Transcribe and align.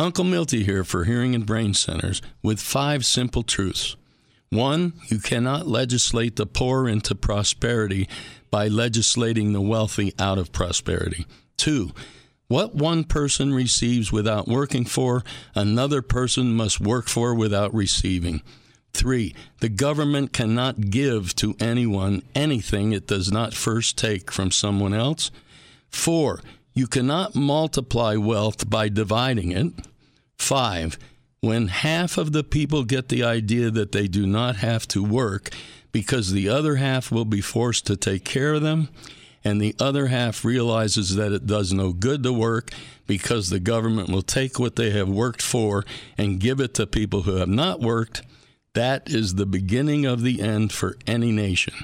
Uncle 0.00 0.24
Milty 0.24 0.64
here 0.64 0.82
for 0.82 1.04
Hearing 1.04 1.34
and 1.34 1.44
Brain 1.44 1.74
Centers 1.74 2.22
with 2.42 2.58
five 2.58 3.04
simple 3.04 3.42
truths. 3.42 3.96
One, 4.48 4.94
you 5.08 5.18
cannot 5.18 5.66
legislate 5.66 6.36
the 6.36 6.46
poor 6.46 6.88
into 6.88 7.14
prosperity 7.14 8.08
by 8.50 8.66
legislating 8.66 9.52
the 9.52 9.60
wealthy 9.60 10.14
out 10.18 10.38
of 10.38 10.52
prosperity. 10.52 11.26
Two, 11.58 11.90
what 12.48 12.74
one 12.74 13.04
person 13.04 13.52
receives 13.52 14.10
without 14.10 14.48
working 14.48 14.86
for, 14.86 15.22
another 15.54 16.00
person 16.00 16.54
must 16.54 16.80
work 16.80 17.06
for 17.06 17.34
without 17.34 17.74
receiving. 17.74 18.40
Three, 18.94 19.34
the 19.60 19.68
government 19.68 20.32
cannot 20.32 20.88
give 20.88 21.36
to 21.36 21.54
anyone 21.60 22.22
anything 22.34 22.92
it 22.92 23.06
does 23.06 23.30
not 23.30 23.52
first 23.52 23.98
take 23.98 24.30
from 24.30 24.50
someone 24.50 24.94
else. 24.94 25.30
Four, 25.90 26.40
you 26.72 26.86
cannot 26.86 27.34
multiply 27.34 28.16
wealth 28.16 28.70
by 28.70 28.88
dividing 28.88 29.52
it. 29.52 29.74
Five, 30.40 30.98
when 31.40 31.68
half 31.68 32.18
of 32.18 32.32
the 32.32 32.42
people 32.44 32.84
get 32.84 33.08
the 33.08 33.22
idea 33.22 33.70
that 33.70 33.92
they 33.92 34.08
do 34.08 34.26
not 34.26 34.56
have 34.56 34.86
to 34.88 35.02
work 35.02 35.50
because 35.92 36.32
the 36.32 36.48
other 36.48 36.76
half 36.76 37.10
will 37.10 37.24
be 37.24 37.40
forced 37.40 37.86
to 37.86 37.96
take 37.96 38.24
care 38.24 38.54
of 38.54 38.62
them, 38.62 38.88
and 39.42 39.60
the 39.60 39.74
other 39.78 40.06
half 40.06 40.44
realizes 40.44 41.16
that 41.16 41.32
it 41.32 41.46
does 41.46 41.72
no 41.72 41.92
good 41.92 42.22
to 42.22 42.32
work 42.32 42.70
because 43.06 43.48
the 43.48 43.60
government 43.60 44.08
will 44.08 44.22
take 44.22 44.58
what 44.58 44.76
they 44.76 44.90
have 44.90 45.08
worked 45.08 45.42
for 45.42 45.84
and 46.16 46.40
give 46.40 46.60
it 46.60 46.74
to 46.74 46.86
people 46.86 47.22
who 47.22 47.36
have 47.36 47.48
not 47.48 47.80
worked, 47.80 48.22
that 48.74 49.08
is 49.10 49.34
the 49.34 49.46
beginning 49.46 50.06
of 50.06 50.22
the 50.22 50.40
end 50.40 50.72
for 50.72 50.96
any 51.06 51.32
nation. 51.32 51.74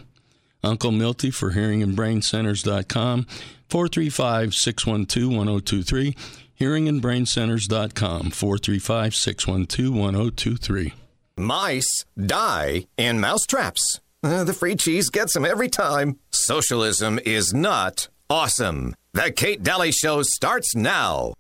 Uncle 0.63 0.93
Milty 0.93 1.31
for 1.31 1.51
hearing 1.51 1.83
and 1.83 1.97
brain 1.97 2.21
hearingandbraincenters.com, 2.21 3.27
435 3.69 4.55
612 4.55 5.29
1023, 5.31 6.17
hearingandbraincenters.com, 6.61 8.31
435 8.31 9.15
612 9.15 9.95
1023. 9.95 10.93
Mice 11.39 12.05
die 12.19 12.87
in 12.97 13.21
mousetraps. 13.21 14.01
Uh, 14.23 14.43
the 14.45 14.55
free 14.55 14.75
cheese 14.75 15.11
gets 15.11 15.35
them 15.35 15.45
every 15.45 15.69
time. 15.69 16.19
Socialism 16.31 17.21
is 17.25 17.53
not 17.53 18.09
awesome. 18.31 18.95
The 19.13 19.31
Kate 19.31 19.63
Dalley 19.63 19.93
Show 19.93 20.23
starts 20.23 20.75
now. 20.75 21.35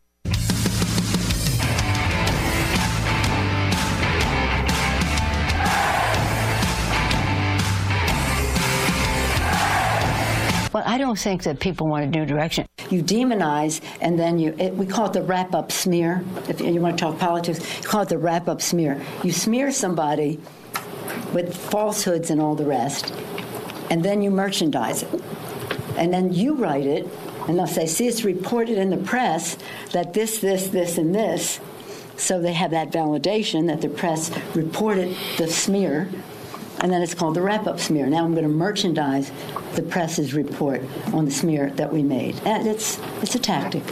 Well, 10.76 10.84
I 10.86 10.98
don't 10.98 11.18
think 11.18 11.44
that 11.44 11.58
people 11.58 11.88
want 11.88 12.04
a 12.04 12.06
new 12.06 12.26
direction. 12.26 12.66
You 12.90 13.02
demonize, 13.02 13.80
and 14.02 14.18
then 14.18 14.38
you, 14.38 14.54
it, 14.58 14.74
we 14.74 14.84
call 14.84 15.06
it 15.06 15.14
the 15.14 15.22
wrap 15.22 15.54
up 15.54 15.72
smear. 15.72 16.22
If 16.50 16.60
you 16.60 16.78
want 16.82 16.98
to 16.98 17.02
talk 17.02 17.18
politics, 17.18 17.60
you 17.78 17.88
call 17.88 18.02
it 18.02 18.10
the 18.10 18.18
wrap 18.18 18.46
up 18.46 18.60
smear. 18.60 19.00
You 19.24 19.32
smear 19.32 19.72
somebody 19.72 20.38
with 21.32 21.56
falsehoods 21.56 22.28
and 22.28 22.42
all 22.42 22.54
the 22.54 22.66
rest, 22.66 23.14
and 23.88 24.04
then 24.04 24.20
you 24.20 24.30
merchandise 24.30 25.04
it. 25.04 25.22
And 25.96 26.12
then 26.12 26.34
you 26.34 26.52
write 26.52 26.84
it, 26.84 27.08
and 27.48 27.58
they'll 27.58 27.66
say, 27.66 27.86
see, 27.86 28.06
it's 28.06 28.22
reported 28.22 28.76
in 28.76 28.90
the 28.90 28.98
press 28.98 29.56
that 29.92 30.12
this, 30.12 30.40
this, 30.40 30.68
this, 30.68 30.98
and 30.98 31.14
this. 31.14 31.58
So 32.18 32.38
they 32.38 32.52
have 32.52 32.72
that 32.72 32.90
validation 32.90 33.66
that 33.68 33.80
the 33.80 33.88
press 33.88 34.30
reported 34.54 35.16
the 35.38 35.48
smear, 35.48 36.10
and 36.80 36.92
then 36.92 37.02
it's 37.02 37.14
called 37.14 37.34
the 37.34 37.42
wrap 37.42 37.66
up 37.66 37.80
smear. 37.80 38.06
Now 38.06 38.24
I'm 38.24 38.32
going 38.32 38.44
to 38.44 38.48
merchandise 38.48 39.32
the 39.74 39.82
press's 39.82 40.34
report 40.34 40.82
on 41.12 41.24
the 41.24 41.30
smear 41.30 41.70
that 41.70 41.92
we 41.92 42.02
made. 42.02 42.38
And 42.44 42.66
it's, 42.66 42.98
it's 43.22 43.34
a 43.34 43.38
tactic. 43.38 43.82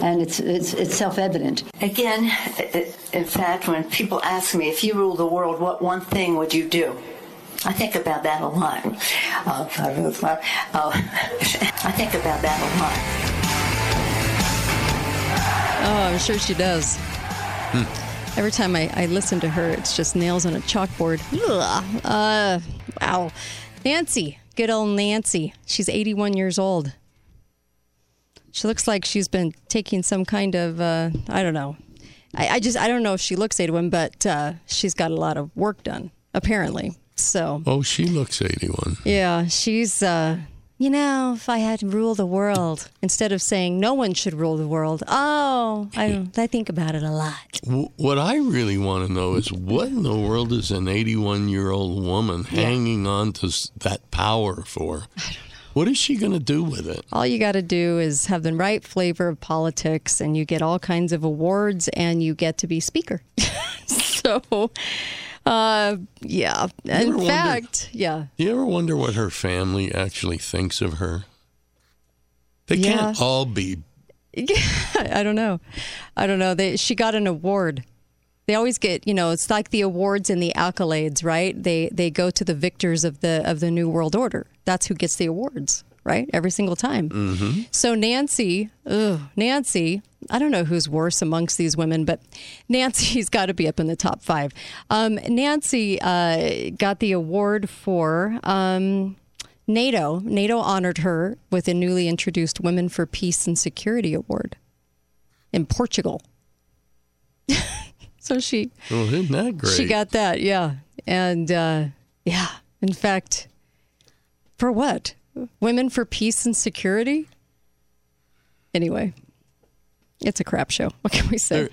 And 0.00 0.20
it's, 0.22 0.38
it's, 0.38 0.74
it's 0.74 0.94
self 0.94 1.18
evident. 1.18 1.64
Again, 1.80 2.24
in 3.12 3.24
fact, 3.24 3.66
when 3.66 3.84
people 3.90 4.22
ask 4.22 4.54
me, 4.54 4.68
if 4.68 4.84
you 4.84 4.94
rule 4.94 5.16
the 5.16 5.26
world, 5.26 5.60
what 5.60 5.82
one 5.82 6.00
thing 6.00 6.36
would 6.36 6.54
you 6.54 6.68
do? 6.68 6.96
I 7.64 7.72
think 7.72 7.96
about 7.96 8.22
that 8.22 8.40
a 8.40 8.46
lot. 8.46 8.86
Uh, 8.86 9.66
if 9.68 9.80
I 9.80 9.92
ruled 9.96 10.14
the 10.14 10.24
world, 10.24 10.38
uh, 10.74 10.90
I 10.94 11.92
think 11.92 12.14
about 12.14 12.40
that 12.42 12.60
a 12.60 12.70
lot. 12.78 13.38
Oh, 15.90 16.12
I'm 16.12 16.18
sure 16.18 16.38
she 16.38 16.54
does. 16.54 16.98
Every 18.38 18.52
time 18.52 18.76
I, 18.76 18.88
I 18.94 19.06
listen 19.06 19.40
to 19.40 19.48
her, 19.48 19.68
it's 19.70 19.96
just 19.96 20.14
nails 20.14 20.46
on 20.46 20.54
a 20.54 20.60
chalkboard. 20.60 21.20
Ugh. 21.32 22.00
Uh, 22.04 22.60
wow. 23.00 23.32
Nancy, 23.84 24.38
good 24.54 24.70
old 24.70 24.90
Nancy. 24.96 25.54
She's 25.66 25.88
81 25.88 26.34
years 26.36 26.56
old. 26.56 26.92
She 28.52 28.68
looks 28.68 28.86
like 28.86 29.04
she's 29.04 29.26
been 29.26 29.54
taking 29.66 30.04
some 30.04 30.24
kind 30.24 30.54
of, 30.54 30.80
uh, 30.80 31.10
I 31.28 31.42
don't 31.42 31.52
know. 31.52 31.76
I, 32.32 32.46
I 32.48 32.60
just, 32.60 32.76
I 32.78 32.86
don't 32.86 33.02
know 33.02 33.14
if 33.14 33.20
she 33.20 33.34
looks 33.34 33.58
81, 33.58 33.90
but 33.90 34.24
uh, 34.24 34.52
she's 34.66 34.94
got 34.94 35.10
a 35.10 35.16
lot 35.16 35.36
of 35.36 35.50
work 35.56 35.82
done, 35.82 36.12
apparently. 36.32 36.92
So, 37.16 37.64
Oh, 37.66 37.82
she 37.82 38.04
looks 38.06 38.40
81. 38.40 38.98
yeah, 39.04 39.46
she's, 39.46 40.00
uh, 40.00 40.38
you 40.78 40.90
know, 40.90 41.32
if 41.34 41.48
I 41.48 41.58
had 41.58 41.80
to 41.80 41.88
rule 41.88 42.14
the 42.14 42.24
world, 42.24 42.88
instead 43.02 43.32
of 43.32 43.42
saying 43.42 43.80
no 43.80 43.94
one 43.94 44.14
should 44.14 44.34
rule 44.34 44.56
the 44.56 44.68
world, 44.68 45.02
oh, 45.08 45.90
I, 45.96 46.28
I 46.36 46.46
think 46.46 46.68
about 46.68 46.94
it 46.94 47.02
a 47.02 47.10
lot. 47.10 47.60
What 47.96 48.16
I 48.16 48.36
really 48.36 48.78
want 48.78 49.06
to 49.06 49.12
know 49.12 49.34
is 49.34 49.52
what 49.52 49.88
in 49.88 50.04
the 50.04 50.16
world 50.16 50.52
is 50.52 50.70
an 50.70 50.86
81 50.86 51.48
year 51.48 51.70
old 51.70 52.04
woman 52.04 52.44
hanging 52.44 53.08
on 53.08 53.32
to 53.34 53.52
that 53.78 54.08
power 54.12 54.62
for? 54.62 55.06
I 55.16 55.20
don't 55.20 55.34
know. 55.34 55.42
What 55.72 55.88
is 55.88 55.98
she 55.98 56.16
going 56.16 56.32
to 56.32 56.38
do 56.38 56.62
with 56.62 56.88
it? 56.88 57.04
All 57.12 57.26
you 57.26 57.38
got 57.38 57.52
to 57.52 57.62
do 57.62 57.98
is 57.98 58.26
have 58.26 58.44
the 58.44 58.54
right 58.54 58.82
flavor 58.82 59.28
of 59.28 59.40
politics, 59.40 60.20
and 60.20 60.36
you 60.36 60.44
get 60.44 60.62
all 60.62 60.78
kinds 60.78 61.12
of 61.12 61.24
awards, 61.24 61.88
and 61.88 62.22
you 62.22 62.34
get 62.34 62.58
to 62.58 62.66
be 62.66 62.80
speaker. 62.80 63.22
so, 63.86 64.70
uh, 65.48 65.96
yeah. 66.20 66.66
In 66.84 67.18
fact, 67.26 67.90
yeah. 67.92 68.26
Do 68.36 68.44
you 68.44 68.50
ever 68.50 68.64
wonder 68.66 68.96
what 68.96 69.14
her 69.14 69.30
family 69.30 69.92
actually 69.94 70.38
thinks 70.38 70.80
of 70.80 70.94
her? 70.94 71.24
They 72.66 72.76
Yeah. 72.76 72.96
can't 72.96 73.20
all 73.20 73.46
be. 73.46 73.78
I 74.36 75.22
don't 75.22 75.34
know. 75.34 75.60
I 76.16 76.26
don't 76.26 76.38
know. 76.38 76.54
They, 76.54 76.76
she 76.76 76.94
got 76.94 77.14
an 77.14 77.26
award. 77.26 77.84
They 78.46 78.54
always 78.54 78.78
get, 78.78 79.06
you 79.06 79.14
know, 79.14 79.30
it's 79.30 79.50
like 79.50 79.70
the 79.70 79.80
awards 79.82 80.30
and 80.30 80.42
the 80.42 80.52
accolades, 80.56 81.22
right? 81.24 81.60
They 81.60 81.88
they 81.92 82.10
go 82.10 82.30
to 82.30 82.44
the 82.44 82.54
victors 82.54 83.04
of 83.04 83.20
the 83.20 83.42
of 83.44 83.60
the 83.60 83.70
new 83.70 83.88
world 83.90 84.14
order. 84.16 84.46
That's 84.64 84.86
who 84.86 84.94
gets 84.94 85.16
the 85.16 85.26
awards, 85.26 85.84
right? 86.04 86.30
Every 86.32 86.50
single 86.50 86.76
time. 86.76 87.10
Mm-hmm. 87.10 87.62
So 87.72 87.94
Nancy, 87.94 88.70
ugh, 88.86 89.20
Nancy, 89.36 90.00
I 90.30 90.38
don't 90.38 90.50
know 90.50 90.64
who's 90.64 90.88
worse 90.88 91.22
amongst 91.22 91.58
these 91.58 91.76
women, 91.76 92.04
but 92.04 92.20
Nancy's 92.68 93.28
got 93.30 93.46
to 93.46 93.54
be 93.54 93.68
up 93.68 93.78
in 93.80 93.86
the 93.86 93.96
top 93.96 94.22
five. 94.22 94.52
Um, 94.90 95.14
Nancy 95.28 96.00
uh, 96.00 96.70
got 96.76 96.98
the 97.00 97.12
award 97.12 97.68
for. 97.70 98.38
Um, 98.42 99.16
NATO 99.70 100.20
NATO 100.20 100.58
honored 100.58 100.98
her 100.98 101.36
with 101.50 101.68
a 101.68 101.74
newly 101.74 102.08
introduced 102.08 102.58
Women 102.58 102.88
for 102.88 103.04
Peace 103.04 103.46
and 103.46 103.58
Security 103.58 104.14
Award 104.14 104.56
in 105.52 105.66
Portugal. 105.66 106.22
so 108.18 108.40
she 108.40 108.70
Oh, 108.90 109.04
isn't 109.04 109.30
that 109.30 109.58
great? 109.58 109.74
she 109.74 109.84
got 109.86 110.10
that, 110.12 110.40
yeah, 110.40 110.76
and 111.06 111.52
uh, 111.52 111.84
yeah. 112.24 112.48
In 112.80 112.92
fact, 112.94 113.48
for 114.56 114.72
what? 114.72 115.14
Women 115.60 115.90
for 115.90 116.04
Peace 116.06 116.46
and 116.46 116.56
Security. 116.56 117.28
Anyway, 118.72 119.12
it's 120.20 120.40
a 120.40 120.44
crap 120.44 120.70
show. 120.70 120.90
What 121.02 121.12
can 121.12 121.28
we 121.28 121.38
say? 121.38 121.68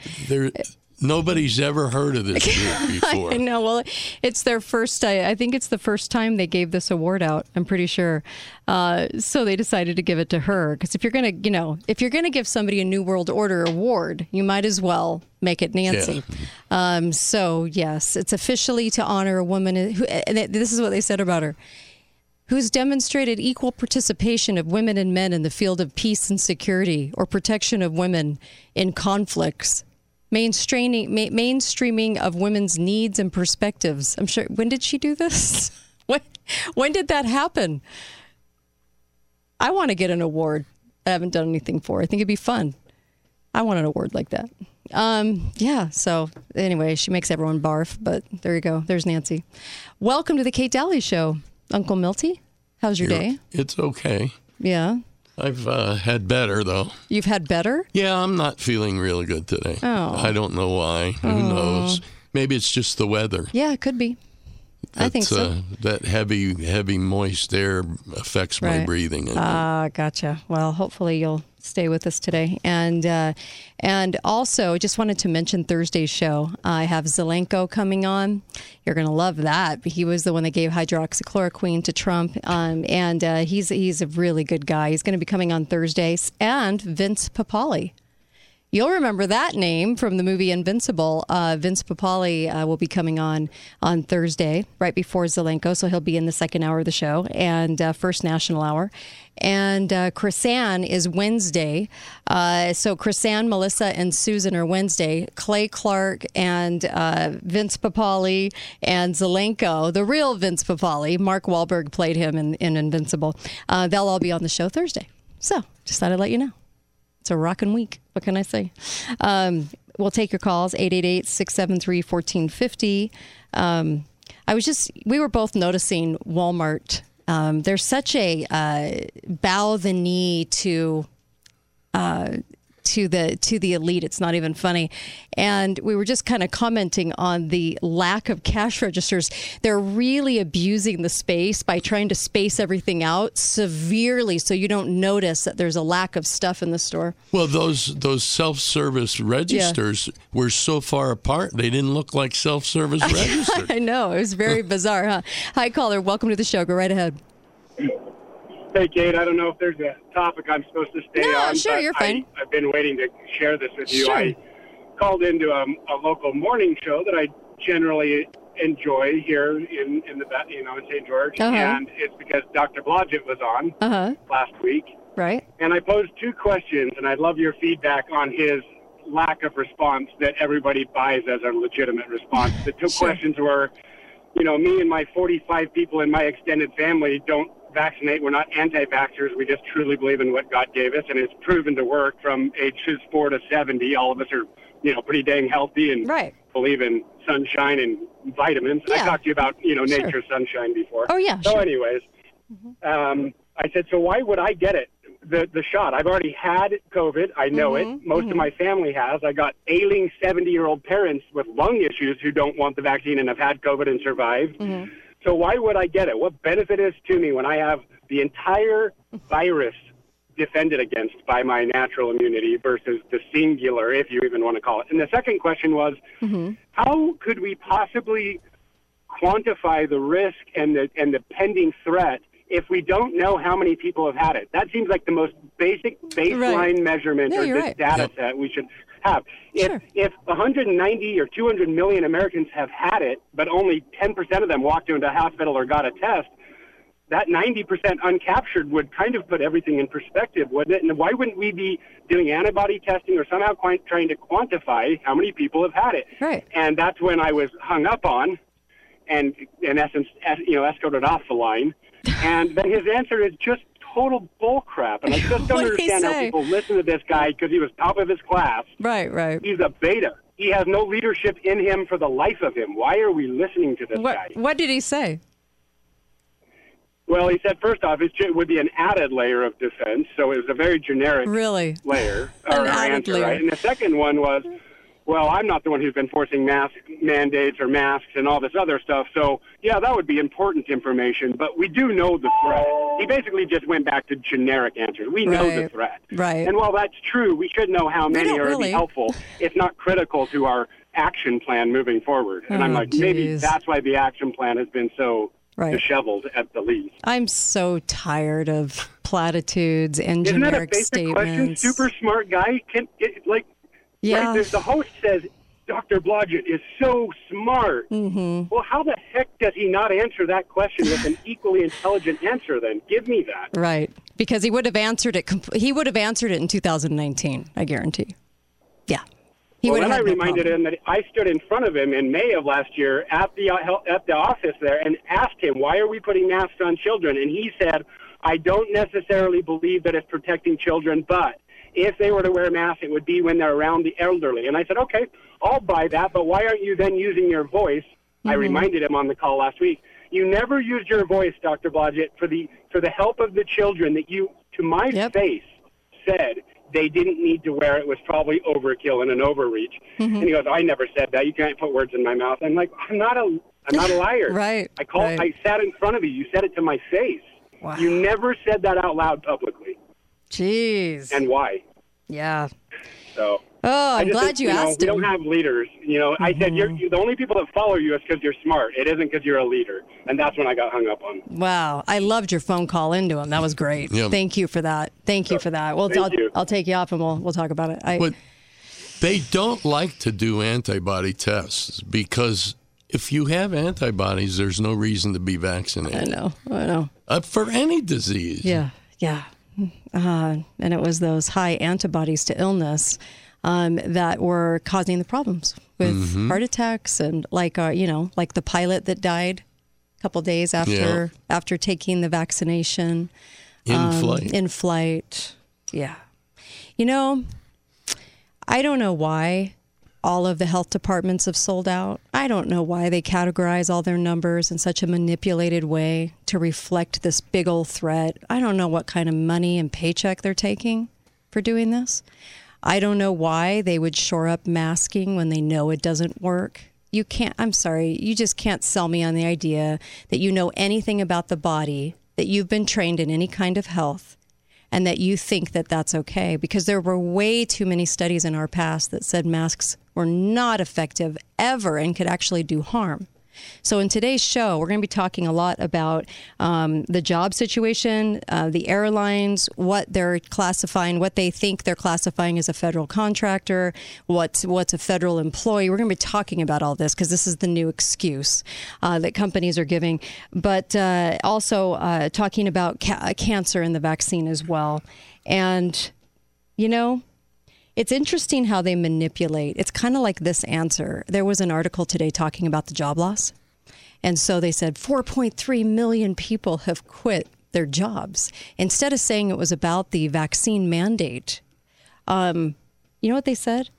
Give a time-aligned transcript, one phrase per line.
[1.02, 2.46] Nobody's ever heard of this
[2.88, 3.34] group before.
[3.34, 3.60] I know.
[3.60, 3.84] Well,
[4.24, 5.04] it's their first.
[5.04, 7.46] I, I think it's the first time they gave this award out.
[7.54, 8.24] I'm pretty sure.
[8.66, 11.78] Uh, so they decided to give it to her because if you're gonna, you know,
[11.90, 15.62] if you're gonna give somebody a New World Order award, you might as well make
[15.62, 16.24] it Nancy.
[16.72, 20.06] Um, so yes, it's officially to honor a woman who.
[20.06, 21.58] And this is what they said about her.
[22.48, 27.12] Who's demonstrated equal participation of women and men in the field of peace and security
[27.16, 28.38] or protection of women
[28.76, 29.84] in conflicts
[30.32, 34.16] mainstreaming ma- mainstreaming of women's needs and perspectives.
[34.18, 34.46] I'm sure.
[34.46, 35.72] When did she do this?
[36.06, 36.22] when
[36.76, 37.82] when did that happen?
[39.60, 40.66] I want to get an award.
[41.08, 42.02] I haven't done anything for.
[42.02, 42.76] I think it'd be fun.
[43.54, 44.50] I want an award like that.
[44.94, 45.90] Um, yeah.
[45.90, 47.98] So anyway, she makes everyone barf.
[48.00, 48.84] But there you go.
[48.86, 49.46] There's Nancy.
[50.00, 51.38] Welcome to the Kate Dalley Show,
[51.72, 52.42] Uncle Milty.
[52.82, 53.40] How's your You're- day?
[53.52, 54.32] It's okay.
[54.60, 55.00] Yeah.
[55.38, 56.92] I've uh, had better though.
[57.10, 57.86] You've had better?
[57.94, 59.78] Yeah, I'm not feeling really good today.
[59.84, 60.16] Oh.
[60.16, 61.12] I don't know why.
[61.22, 62.00] Who knows?
[62.34, 63.48] Maybe it's just the weather.
[63.52, 64.16] Yeah, it could be.
[64.96, 65.44] I think so.
[65.44, 67.84] Uh, that heavy, heavy, moist air
[68.16, 69.28] affects my breathing.
[69.36, 70.42] Ah, gotcha.
[70.48, 72.58] Well, hopefully you'll stay with us today.
[72.64, 73.34] And uh,
[73.80, 76.52] and also, I just wanted to mention Thursday's show.
[76.64, 78.42] I have Zelenko coming on.
[78.86, 79.84] You're going to love that.
[79.86, 84.08] He was the one that gave hydroxychloroquine to Trump, um, and uh, he's he's a
[84.08, 84.92] really good guy.
[84.92, 86.32] He's going to be coming on Thursdays.
[86.40, 87.92] And Vince Papale.
[88.76, 91.24] You'll remember that name from the movie Invincible.
[91.30, 93.50] Uh, Vince Papale uh, will be coming on
[93.82, 97.26] on Thursday, right before Zelenko, so he'll be in the second hour of the show
[97.32, 98.92] and uh, first national hour.
[99.38, 101.88] And uh, Chrisanne is Wednesday.
[102.28, 105.26] Uh, so Chrisanne, Melissa, and Susan are Wednesday.
[105.36, 112.18] Clay Clark and uh, Vince Papale and Zelenko, the real Vince Papale, Mark Wahlberg played
[112.18, 113.40] him in, in Invincible.
[113.70, 115.08] Uh, they'll all be on the show Thursday.
[115.40, 116.52] So just thought I'd let you know.
[117.26, 118.02] It's a rockin' week.
[118.14, 118.72] What can I say?
[119.20, 123.12] Um, we'll take your calls 888 673 1450.
[123.52, 124.06] Um,
[124.48, 127.02] I was just, we were both noticing Walmart.
[127.28, 131.08] Um, there's such a uh, bow the knee to
[131.96, 132.38] uh,
[132.86, 134.04] to the to the elite.
[134.04, 134.90] It's not even funny.
[135.38, 139.30] And we were just kind of commenting on the lack of cash registers.
[139.62, 145.00] They're really abusing the space by trying to space everything out severely, so you don't
[145.00, 147.16] notice that there's a lack of stuff in the store.
[147.32, 153.70] Well, those those self-service registers were so far apart they didn't look like self-service registers.
[153.70, 155.22] I know it was very bizarre, huh?
[155.56, 156.00] Hi, caller.
[156.00, 156.66] Welcome to the show.
[156.66, 157.16] Go right ahead.
[158.76, 161.56] Hey, Kate, I don't know if there's a topic I'm supposed to stay No, on.
[161.56, 162.26] sure, you're fine.
[162.36, 163.08] I, I've been waiting to
[163.40, 164.04] share this with you.
[164.04, 164.18] Sure.
[164.18, 164.36] I
[165.00, 167.30] called into a, a local morning show that I
[167.66, 168.28] generally
[168.62, 171.08] enjoy here in, in the you know in St.
[171.08, 171.56] George, Uh-huh.
[171.56, 172.82] and it's because Dr.
[172.82, 174.16] Blodgett was on Uh huh.
[174.30, 174.84] last week,
[175.16, 175.46] Right.
[175.60, 178.62] and I posed two questions, and I'd love your feedback on his
[179.08, 182.52] lack of response that everybody buys as a legitimate response.
[182.66, 183.08] The two Sure.
[183.08, 183.72] questions were,
[184.36, 188.24] you know, me and my 45 people in my extended family don't vaccinate.
[188.24, 189.36] We're not anti-vaxxers.
[189.38, 192.52] We just truly believe in what God gave us, and it's proven to work from
[192.60, 193.96] ages four to 70.
[193.96, 194.46] All of us are,
[194.82, 196.34] you know, pretty dang healthy and Right.
[196.54, 198.00] believe in sunshine and
[198.36, 198.82] vitamins.
[198.88, 198.96] Yeah.
[198.96, 200.04] I talked to you about, you know, Sure.
[200.06, 201.06] nature sunshine before.
[201.10, 201.62] Oh, yeah, So, sure.
[201.62, 202.02] anyways,
[202.84, 204.90] um, I said, so why would I get it?
[205.28, 205.96] The the shot.
[205.96, 207.32] I've already had COVID.
[207.36, 208.06] I know Mm-hmm, it.
[208.06, 209.22] Most of my family has.
[209.24, 213.18] I got ailing 70 year old parents with lung issues who don't want the vaccine
[213.18, 214.60] and have had COVID and survived.
[214.60, 214.92] Mm-hmm.
[215.26, 216.18] So why would I get it?
[216.18, 217.80] What benefit is to me when I have
[218.10, 218.94] the entire
[219.30, 219.76] virus
[220.38, 224.82] defended against by my natural immunity versus the singular, if you even want to call
[224.82, 224.88] it?
[224.92, 226.52] And the second question was, mm-hmm.
[226.74, 228.40] how could we possibly
[229.22, 233.76] quantify the risk and the and the pending threat if we don't know how many
[233.76, 234.50] people have had it.
[234.54, 236.80] That seems like the most basic baseline Right.
[236.84, 237.78] measurement No, or you're the right.
[237.78, 238.12] data Yep.
[238.16, 238.68] set we should
[239.06, 239.24] have.
[239.54, 239.82] If Sure.
[239.94, 244.90] if 190 or 200 million Americans have had it, but only 10% of them walked
[244.90, 246.28] into a hospital or got a test,
[247.10, 247.66] that 90%
[248.04, 250.84] uncaptured would kind of put everything in perspective, wouldn't it?
[250.84, 251.80] And why wouldn't we be
[252.10, 256.08] doing antibody testing or somehow quite trying to quantify how many people have had it?
[256.20, 256.44] Right.
[256.54, 258.40] And that's when I was hung up on
[259.08, 260.08] and in essence,
[260.48, 261.74] you know, escorted off the line.
[262.24, 263.62] And then his answer is just
[263.96, 265.00] total bullcrap.
[265.04, 267.50] And I just don't What did he understand how people listen to this guy because
[267.50, 268.64] he was top of his class.
[268.80, 269.12] Right.
[269.12, 269.40] Right.
[269.44, 270.16] He's a beta.
[270.36, 272.76] He has no leadership in him for the life of him.
[272.76, 274.28] Why are we listening to this What guy?
[274.34, 275.20] What did he say?
[277.08, 280.08] Well, he said first off, it would be an added layer of defense.
[280.18, 281.78] So it was a very generic Really?
[281.84, 283.24] layer An added answer, layer.
[283.24, 283.42] right?
[283.42, 284.44] And the second one was,
[285.06, 288.54] well, I'm not the one who's been forcing mask mandates or masks and all this
[288.60, 289.08] other stuff.
[289.14, 292.66] So yeah, that would be important information, but we do know the threat.
[293.00, 295.08] He basically just went back to generic answers.
[295.12, 296.48] We know the threat, Right.
[296.48, 298.72] And while that's true, we should know how many are really.
[298.72, 302.46] helpful, if not critical to our action plan moving forward.
[302.50, 305.72] And I'm Oh, like, maybe that's why the action plan has been so Right.
[305.72, 306.96] disheveled at the least.
[307.06, 311.34] I'm so tired of platitudes and Isn't that a generic basic question?
[311.56, 311.62] statements.
[311.62, 313.46] Super smart guy can it, like.
[314.06, 314.36] Yeah.
[314.36, 315.24] Right, the, host says
[315.68, 316.00] Dr.
[316.00, 317.90] Blodgett is so smart.
[317.90, 318.54] Mm-hmm.
[318.54, 322.60] Well, how the heck does he not answer that question with an equally intelligent answer?
[322.60, 323.60] Then give me that.
[323.60, 323.92] Right.
[324.16, 325.24] Because he would have answered it.
[325.26, 327.50] comp- He would have answered it in 2019.
[327.56, 328.16] I guarantee.
[328.88, 329.00] Yeah.
[329.62, 330.66] He well, then I have had no reminded problem.
[330.68, 333.50] him that I stood in front of him in May of last year at the
[333.50, 333.58] uh,
[333.90, 337.32] at the office there and asked him, "Why are we putting masks on children?" And
[337.32, 337.84] he said,
[338.22, 341.40] "I don't necessarily believe that it's protecting children, but
[341.76, 344.56] if they were to wear masks, it would be when they're around the elderly." And
[344.58, 345.08] I said, "Okay,
[345.42, 347.84] I'll buy that, but why aren't you then using your voice?"
[348.26, 348.40] I Mm-hmm.
[348.40, 349.82] reminded him on the call last week.
[350.10, 351.70] You never used your voice, Dr.
[351.70, 355.14] Blodgett, for the for the help of the children that you to my Yep.
[355.14, 355.44] face
[356.08, 356.38] said
[356.74, 359.74] they didn't need to wear it was probably overkill and an overreach.
[360.00, 360.16] Mm-hmm.
[360.16, 361.26] And he goes, I never said that.
[361.28, 362.40] You can't put words in my mouth.
[362.42, 363.22] I'm like, I'm not a
[363.68, 364.30] I'm not a liar.
[364.32, 365.34] Right, I called right.
[365.36, 366.10] I sat in front of you.
[366.10, 367.22] You said it to my face.
[367.62, 367.78] Wow.
[367.78, 369.78] You never said that out loud publicly.
[370.38, 371.12] Jeez.
[371.12, 371.64] And why?
[372.08, 372.48] yeah.
[373.16, 374.94] So Oh, I I'm glad think, you know, asked We him.
[374.94, 375.02] Mm-hmm.
[375.02, 375.68] don't have leaders.
[375.84, 378.36] You know, I said you're, you the only people that follow you is because you're
[378.44, 378.74] smart.
[378.78, 381.24] It isn't because you're a leader, and that's when I got hung up on.
[381.28, 383.32] Wow, I loved your phone call into him.
[383.32, 383.92] That was great.
[383.92, 384.10] Yeah.
[384.10, 384.92] Thank you for that.
[385.08, 385.76] Thank you for that.
[385.76, 386.12] Well, I'll.
[386.36, 387.80] I'll take you off and we'll we'll talk about it.
[387.84, 388.14] I, But
[389.00, 392.54] they don't like to do antibody tests because
[392.90, 396.02] if you have antibodies, there's no reason to be vaccinated.
[396.02, 396.90] I know, I know.
[397.08, 398.46] uh, for any disease.
[398.46, 399.24] Yeah, yeah.
[399.94, 402.98] Uh, and it was those high antibodies to illness
[403.44, 406.28] um, that were causing the problems with Mm-hmm.
[406.30, 409.44] heart attacks and like uh, you know, like the pilot that died
[410.00, 411.08] a couple days after Yeah.
[411.30, 413.10] after taking the vaccination.
[413.66, 414.32] in um, flight.
[414.34, 415.36] In flight.
[415.72, 415.96] Yeah.
[416.78, 417.24] You know,
[418.48, 419.56] I don't know why
[420.06, 422.00] all of the health departments have sold out.
[422.14, 426.38] I don't know why they categorize all their numbers in such a manipulated way to
[426.38, 428.18] reflect this big old threat.
[428.30, 430.90] I don't know what kind of money and paycheck they're taking
[431.32, 432.04] for doing this.
[432.62, 436.62] I don't know why they would shore up masking when they know it doesn't work.
[436.92, 440.52] You can't, I'm sorry, you just can't sell me on the idea that you know
[440.56, 444.18] anything about the body, that you've been trained in any kind of health,
[444.72, 448.36] and that you think that that's okay because there were way too many studies in
[448.36, 453.08] our past that said masks were not effective ever and could actually do harm.
[453.62, 456.06] So, in today's show, we're going to be talking a lot about
[456.40, 462.38] um, the job situation, uh, the airlines, what they're classifying, what they think they're classifying
[462.38, 463.74] as a federal contractor,
[464.06, 465.70] what's what's a federal employee.
[465.70, 468.44] We're going to be talking about all this because this is the new excuse
[468.82, 470.00] uh, that companies are giving,
[470.34, 474.82] but uh, also uh, talking about ca- cancer and the vaccine as well.
[475.26, 475.92] And
[476.58, 477.02] you know,
[477.76, 479.58] it's interesting how they manipulate.
[479.58, 481.04] It's kind of like this answer.
[481.08, 483.34] There was an article today talking about the job loss.
[484.02, 488.32] And so they said 4.3 million people have quit their jobs.
[488.58, 491.42] Instead of saying it was about the vaccine mandate,
[492.08, 492.56] um,
[493.02, 493.70] you know what they said?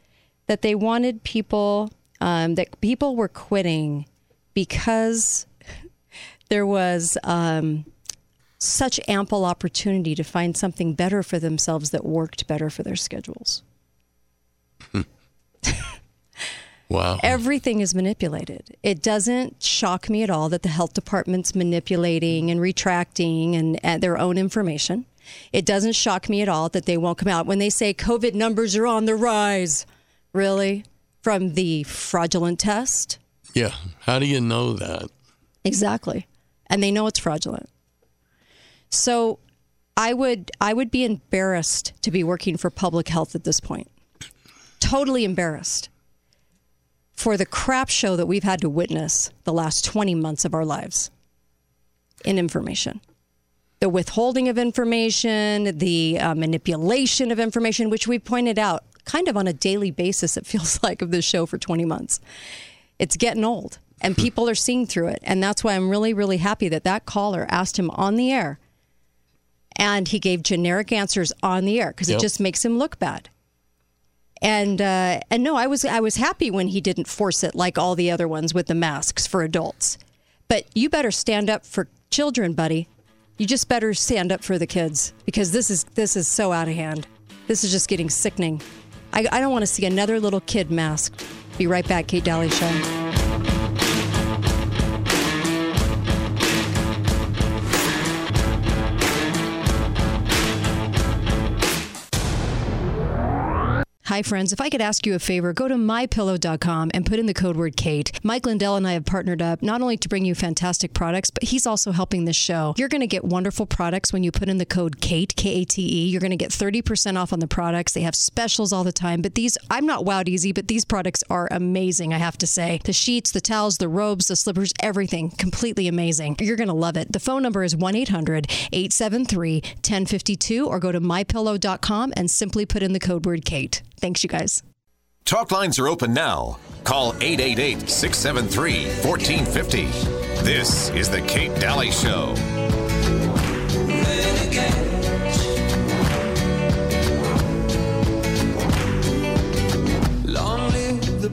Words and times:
That 0.47 0.63
they 0.63 0.75
wanted 0.75 1.23
people, 1.23 1.91
um, 2.21 2.57
that 2.57 2.81
people 2.81 3.17
were 3.17 3.29
quitting 3.29 4.07
because 4.53 5.47
there 6.49 6.67
was 6.67 7.17
um, 7.25 7.85
such 8.59 9.01
ample 9.09 9.45
opportunity 9.45 10.15
to 10.15 10.25
find 10.25 10.57
something 10.57 10.95
better 10.95 11.23
for 11.23 11.39
themselves 11.39 11.91
that 11.91 12.05
worked 12.05 12.47
better 12.47 12.69
for 12.69 12.83
their 12.83 12.97
schedules. 12.97 13.63
wow. 16.89 17.19
Everything 17.23 17.81
is 17.81 17.95
manipulated. 17.95 18.77
It 18.83 19.03
doesn't 19.03 19.63
shock 19.63 20.09
me 20.09 20.23
at 20.23 20.31
all 20.31 20.49
that 20.49 20.63
the 20.63 20.69
health 20.69 20.95
department's 20.95 21.55
manipulating 21.55 22.51
and 22.51 22.61
retracting 22.61 23.55
and, 23.55 23.79
and 23.85 24.03
their 24.03 24.19
own 24.19 24.39
information. 24.39 25.07
It 25.53 25.67
doesn't 25.67 25.95
shock 25.95 26.29
me 26.29 26.43
at 26.43 26.49
all 26.49 26.69
that 26.69 26.87
they 26.87 26.97
won't 26.97 27.19
come 27.19 27.29
out 27.29 27.47
when 27.47 27.59
they 27.59 27.71
say 27.71 27.93
COVID 27.93 28.35
numbers 28.35 28.77
are 28.77 28.87
on 28.87 29.07
the 29.07 29.17
rise. 29.17 29.87
Really? 30.33 30.85
From 31.23 31.55
the 31.55 31.83
fraudulent 31.85 32.61
test? 32.61 33.19
yeah. 33.55 33.73
How 34.01 34.19
do 34.19 34.27
you 34.27 34.41
know 34.41 34.75
that? 34.75 35.11
Exactly. 35.65 36.29
And 36.69 36.83
they 36.83 36.93
know 36.93 37.07
it's 37.07 37.19
fraudulent. 37.19 37.69
So 38.91 39.41
I 39.97 40.13
would 40.13 40.53
I 40.61 40.73
would 40.73 40.91
be 40.91 41.05
embarrassed 41.05 41.93
to 42.03 42.11
be 42.11 42.23
working 42.23 42.57
for 42.57 42.71
public 42.71 43.09
health 43.09 43.35
at 43.35 43.45
this 43.45 43.61
point. 43.61 43.91
Totally 44.81 45.25
embarrassed 45.25 45.89
for 47.13 47.37
the 47.37 47.47
crap 47.47 47.89
show 47.89 48.15
that 48.17 48.27
we've 48.27 48.43
had 48.43 48.61
to 48.61 48.69
witness 48.69 49.31
the 49.45 49.53
last 49.53 49.85
20 49.85 50.15
months 50.15 50.45
of 50.45 50.55
our 50.55 50.65
lives 50.65 51.11
in 52.25 52.39
information. 52.39 53.01
The 53.81 53.89
withholding 53.89 54.49
of 54.49 54.59
information, 54.59 55.79
the 55.79 56.19
uh, 56.21 56.35
manipulation 56.35 57.31
of 57.31 57.39
information, 57.39 57.91
which 57.91 58.07
we 58.07 58.19
pointed 58.19 58.59
out 58.59 58.85
kind 59.05 59.29
of 59.29 59.37
on 59.37 59.47
a 59.47 59.53
daily 59.53 59.91
basis, 59.91 60.37
it 60.37 60.47
feels 60.47 60.83
like, 60.85 61.01
of 61.03 61.11
this 61.11 61.25
show 61.25 61.47
for 61.47 61.59
20 61.59 61.85
months 61.85 62.21
it's 62.99 63.17
getting 63.17 63.45
old 63.45 63.79
and 64.01 64.17
people 64.17 64.49
are 64.49 64.55
seeing 64.55 64.87
through 64.87 65.09
it 65.09 65.19
and 65.23 65.43
that's 65.43 65.63
why 65.63 65.75
i'm 65.75 65.91
really 65.91 66.15
really 66.15 66.39
happy 66.39 66.69
that 66.69 66.85
that 66.85 67.05
caller 67.07 67.47
asked 67.51 67.79
him 67.79 67.91
on 67.91 68.17
the 68.17 68.33
air 68.33 68.59
and 69.77 70.09
he 70.09 70.19
gave 70.19 70.43
generic 70.43 70.91
answers 70.93 71.33
on 71.43 71.65
the 71.65 71.81
air 71.81 71.89
because 71.89 72.09
Yep. 72.09 72.19
it 72.19 72.21
just 72.23 72.41
makes 72.41 72.65
him 72.65 72.79
look 72.79 72.99
bad 72.99 73.29
and 74.43 74.81
uh, 74.81 75.21
and 75.31 75.43
no 75.43 75.57
i 75.57 75.67
was 75.67 75.85
i 75.85 76.01
was 76.01 76.17
happy 76.17 76.51
when 76.51 76.69
he 76.69 76.81
didn't 76.81 77.09
force 77.09 77.43
it 77.43 77.55
like 77.55 77.79
all 77.79 77.95
the 77.95 78.11
other 78.11 78.29
ones 78.29 78.53
with 78.55 78.67
the 78.67 78.75
masks 78.75 79.27
for 79.27 79.43
adults. 79.43 79.99
But 80.49 80.65
you 80.75 80.89
better 80.89 81.11
stand 81.11 81.51
up 81.51 81.67
for 81.67 81.89
children 82.11 82.53
buddy. 82.53 82.89
You 83.39 83.47
just 83.47 83.69
better 83.69 83.93
stand 83.95 84.33
up 84.33 84.43
for 84.43 84.59
the 84.59 84.67
kids 84.67 85.13
because 85.25 85.53
this 85.53 85.71
is 85.71 85.85
this 85.95 86.17
is 86.17 86.29
so 86.29 86.53
out 86.53 86.69
of 86.69 86.75
hand. 86.75 87.07
This 87.47 87.65
is 87.65 87.71
just 87.71 87.89
getting 87.89 88.11
sickening. 88.11 88.61
I, 89.13 89.27
I 89.31 89.41
don't 89.41 89.53
want 89.53 89.63
to 89.63 89.67
see 89.67 89.87
another 89.87 90.21
little 90.21 90.41
kid 90.41 90.71
masked. 90.71 91.27
Be 91.59 91.67
right 91.67 91.87
back 91.87 92.07
kate 92.07 92.25
Dalley 92.25 92.51
show 92.51 93.06
Hi, 104.17 104.23
friends. 104.23 104.51
If 104.51 104.63
I 104.63 104.71
could 104.71 104.81
ask 104.81 105.05
you 105.05 105.15
a 105.15 105.19
favor, 105.19 105.53
go 105.53 105.69
to 105.69 105.75
mypillow.com 105.75 106.91
and 106.95 107.05
put 107.05 107.19
in 107.19 107.27
the 107.27 107.35
code 107.35 107.55
word 107.55 107.77
Kate. 107.77 108.19
Mike 108.23 108.47
Lindell 108.47 108.75
and 108.75 108.89
I 108.89 108.95
have 108.95 109.05
partnered 109.05 109.43
up 109.43 109.61
not 109.61 109.83
only 109.83 109.99
to 109.99 110.09
bring 110.09 110.25
you 110.25 110.35
fantastic 110.35 110.95
products, 110.95 111.29
but 111.29 111.43
he's 111.43 111.67
also 111.67 111.93
helping 111.93 112.25
this 112.25 112.35
show. 112.35 112.73
You're 112.79 112.89
going 112.89 113.03
to 113.03 113.07
get 113.07 113.25
wonderful 113.25 113.67
products 113.67 114.15
when 114.15 114.23
you 114.23 114.33
put 114.33 114.49
in 114.49 114.57
the 114.57 114.65
code 114.65 115.03
Kate, 115.03 115.37
K 115.37 115.61
A 115.61 115.65
T 115.67 115.83
E. 115.83 116.09
You're 116.09 116.23
going 116.23 116.31
to 116.31 116.37
get 116.39 116.51
30% 116.51 117.19
off 117.19 117.31
on 117.31 117.41
the 117.41 117.47
products. 117.47 117.93
They 117.93 118.01
have 118.01 118.15
specials 118.15 118.73
all 118.73 118.85
the 118.85 118.91
time, 118.91 119.21
but 119.21 119.35
these, 119.35 119.59
I'm 119.69 119.85
not 119.85 120.07
wowed 120.07 120.29
easy, 120.29 120.51
but 120.51 120.69
these 120.69 120.87
products 120.87 121.23
are 121.29 121.47
amazing, 121.51 122.15
I 122.15 122.19
have 122.19 122.39
to 122.39 122.47
say. 122.47 122.81
The 122.85 122.95
sheets, 122.95 123.33
the 123.33 123.43
towels, 123.43 123.77
the 123.77 123.89
robes, 123.91 124.29
the 124.29 124.37
slippers, 124.37 124.73
everything 124.81 125.29
completely 125.29 125.89
amazing. 125.89 126.37
You're 126.41 126.57
going 126.57 126.69
to 126.69 126.73
love 126.73 126.97
it. 126.97 127.13
The 127.13 127.21
phone 127.21 127.43
number 127.43 127.63
is 127.63 127.77
1 127.77 127.95
800 127.95 128.47
873 128.73 129.61
1052 129.61 130.67
or 130.67 130.81
go 130.81 130.91
to 130.91 131.03
mypillow.com 131.03 132.15
and 132.17 132.31
simply 132.31 132.65
put 132.65 132.83
in 132.83 132.95
the 132.95 132.99
code 132.99 133.27
word 133.27 133.45
Kate. 133.45 133.83
Thanks, 133.99 134.23
you 134.23 134.29
guys. 134.29 134.63
Talk 135.25 135.51
lines 135.51 135.79
are 135.79 135.89
open 135.89 136.15
now. 136.15 136.59
Call 136.85 137.15
888 137.21 137.89
673 137.91 138.87
1450. 139.09 139.87
This 140.45 140.91
is 140.91 141.11
The 141.11 141.21
Kate 141.23 141.55
Dalley 141.59 141.91
Show. 141.91 142.35
Long 150.25 150.71
live 150.71 151.23
the 151.23 151.31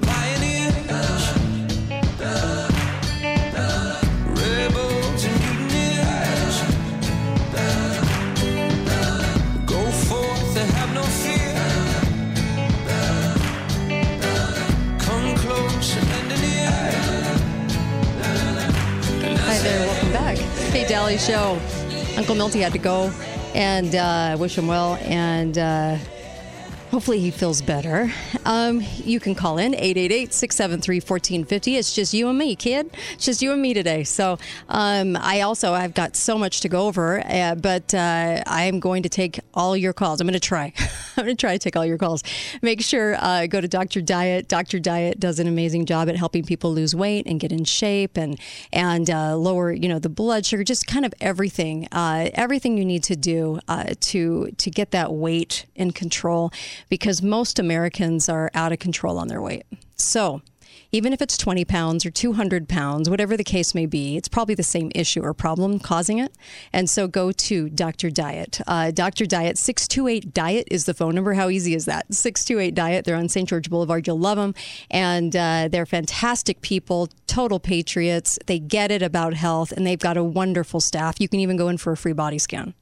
Kate 20.74 20.88
Dalley 20.88 21.20
Show. 21.20 21.60
Uncle 22.18 22.34
Milty 22.34 22.60
had 22.62 22.72
to 22.72 22.80
go, 22.80 23.12
and 23.53 23.94
uh, 23.94 24.36
wish 24.39 24.58
him 24.58 24.65
well, 24.65 24.96
and 25.03 25.56
uh, 25.56 25.98
hopefully 26.94 27.20
he 27.20 27.32
feels 27.32 27.60
better. 27.60 28.14
Um, 28.46 28.84
you 29.04 29.20
can 29.20 29.34
call 29.34 29.58
in 29.58 29.74
888-673-1450. 29.74 31.80
It's 31.80 31.96
just 31.96 32.14
you 32.14 32.30
and 32.30 32.38
me, 32.38 32.56
kid. 32.56 32.96
It's 33.14 33.26
just 33.26 33.42
you 33.42 33.52
and 33.52 33.60
me 33.60 33.74
today. 33.74 34.04
So 34.04 34.38
um, 34.70 35.18
I 35.20 35.42
also 35.42 35.74
I've 35.74 35.96
got 35.96 36.16
so 36.16 36.38
much 36.38 36.62
to 36.62 36.70
go 36.70 36.86
over, 36.86 37.24
uh, 37.26 37.56
but 37.56 37.96
uh, 37.96 38.44
I 38.46 38.66
am 38.66 38.80
going 38.80 39.02
to 39.02 39.10
take 39.10 39.40
all 39.56 39.76
your 39.76 39.92
calls. 39.92 40.22
I'm 40.22 40.28
going 40.28 40.34
to 40.34 40.40
try. 40.40 40.72
I'm 41.18 41.26
going 41.26 41.36
to 41.36 41.42
try 41.42 41.54
to 41.54 41.60
take 41.60 41.76
all 41.76 41.84
your 41.84 41.98
calls. 41.98 42.22
Make 42.62 42.82
sure 42.82 43.16
uh, 43.18 43.48
go 43.48 43.60
to 43.60 43.68
Dr. 43.68 44.02
Diet. 44.02 44.48
Dr. 44.48 44.78
Diet 44.78 45.20
does 45.20 45.40
an 45.40 45.48
amazing 45.48 45.88
job 45.88 46.10
at 46.10 46.16
helping 46.16 46.44
people 46.44 46.72
lose 46.72 46.96
weight 46.96 47.26
and 47.26 47.40
get 47.40 47.52
in 47.52 47.64
shape 47.64 48.18
and 48.18 48.40
and 48.72 49.10
uh, 49.10 49.36
lower 49.36 49.72
you 49.72 49.90
know 49.90 49.98
the 49.98 50.10
blood 50.10 50.46
sugar, 50.46 50.64
just 50.64 50.86
kind 50.86 51.06
of 51.06 51.14
everything, 51.20 51.88
uh, 51.92 52.30
everything 52.36 52.78
you 52.78 52.86
need 52.86 53.02
to 53.06 53.16
do 53.16 53.60
uh, 53.68 53.96
to 54.00 54.52
to 54.58 54.70
get 54.70 54.92
that 54.92 55.12
weight 55.12 55.66
in 55.76 55.90
control, 55.90 56.52
because 56.90 57.22
most 57.22 57.60
Americans 57.60 58.30
are 58.30 58.52
out 58.54 58.72
of 58.72 58.80
control 58.80 59.18
on 59.18 59.28
their 59.28 59.42
weight. 59.42 59.66
So 59.96 60.42
even 60.94 61.12
if 61.12 61.24
it's 61.24 61.38
20 61.38 61.66
pounds 61.66 62.06
or 62.06 62.12
200 62.12 62.70
pounds, 62.70 63.10
whatever 63.10 63.36
the 63.36 63.44
case 63.44 63.74
may 63.74 63.88
be, 63.88 64.16
it's 64.16 64.28
probably 64.28 64.54
the 64.54 64.62
same 64.62 64.92
issue 64.94 65.22
or 65.22 65.34
problem 65.34 65.80
causing 65.80 66.20
it. 66.20 66.32
And 66.72 66.88
so 66.88 67.08
go 67.08 67.32
to 67.32 67.68
Dr. 67.70 68.12
Diet. 68.12 68.62
Uh, 68.68 68.92
Dr. 68.92 69.25
Diet, 69.25 69.58
628 69.58 70.34
Diet 70.36 70.68
is 70.70 70.86
the 70.86 70.94
phone 70.94 71.16
number. 71.16 71.34
How 71.34 71.50
easy 71.50 71.74
is 71.74 71.86
that? 71.86 72.13
628 72.13 72.75
Diet. 72.75 73.06
They're 73.06 73.16
on 73.16 73.28
St. 73.28 73.50
George 73.50 73.72
Boulevard. 73.72 74.06
You'll 74.06 74.20
love 74.20 74.38
them. 74.38 74.54
And 74.92 75.36
uh, 75.36 75.68
they're 75.72 75.88
fantastic 75.88 76.62
people, 76.62 77.10
total 77.25 77.60
patriots. 77.60 78.38
They 78.46 78.60
get 78.60 78.92
it 78.92 79.02
about 79.02 79.34
health, 79.34 79.72
and 79.72 79.88
they've 79.88 79.98
got 79.98 80.16
a 80.16 80.24
wonderful 80.24 80.80
staff. 80.80 81.20
You 81.20 81.28
can 81.28 81.40
even 81.40 81.58
go 81.58 81.70
in 81.70 81.80
for 81.80 81.92
a 81.92 81.98
free 81.98 82.13
body 82.13 82.38
scan. 82.38 82.75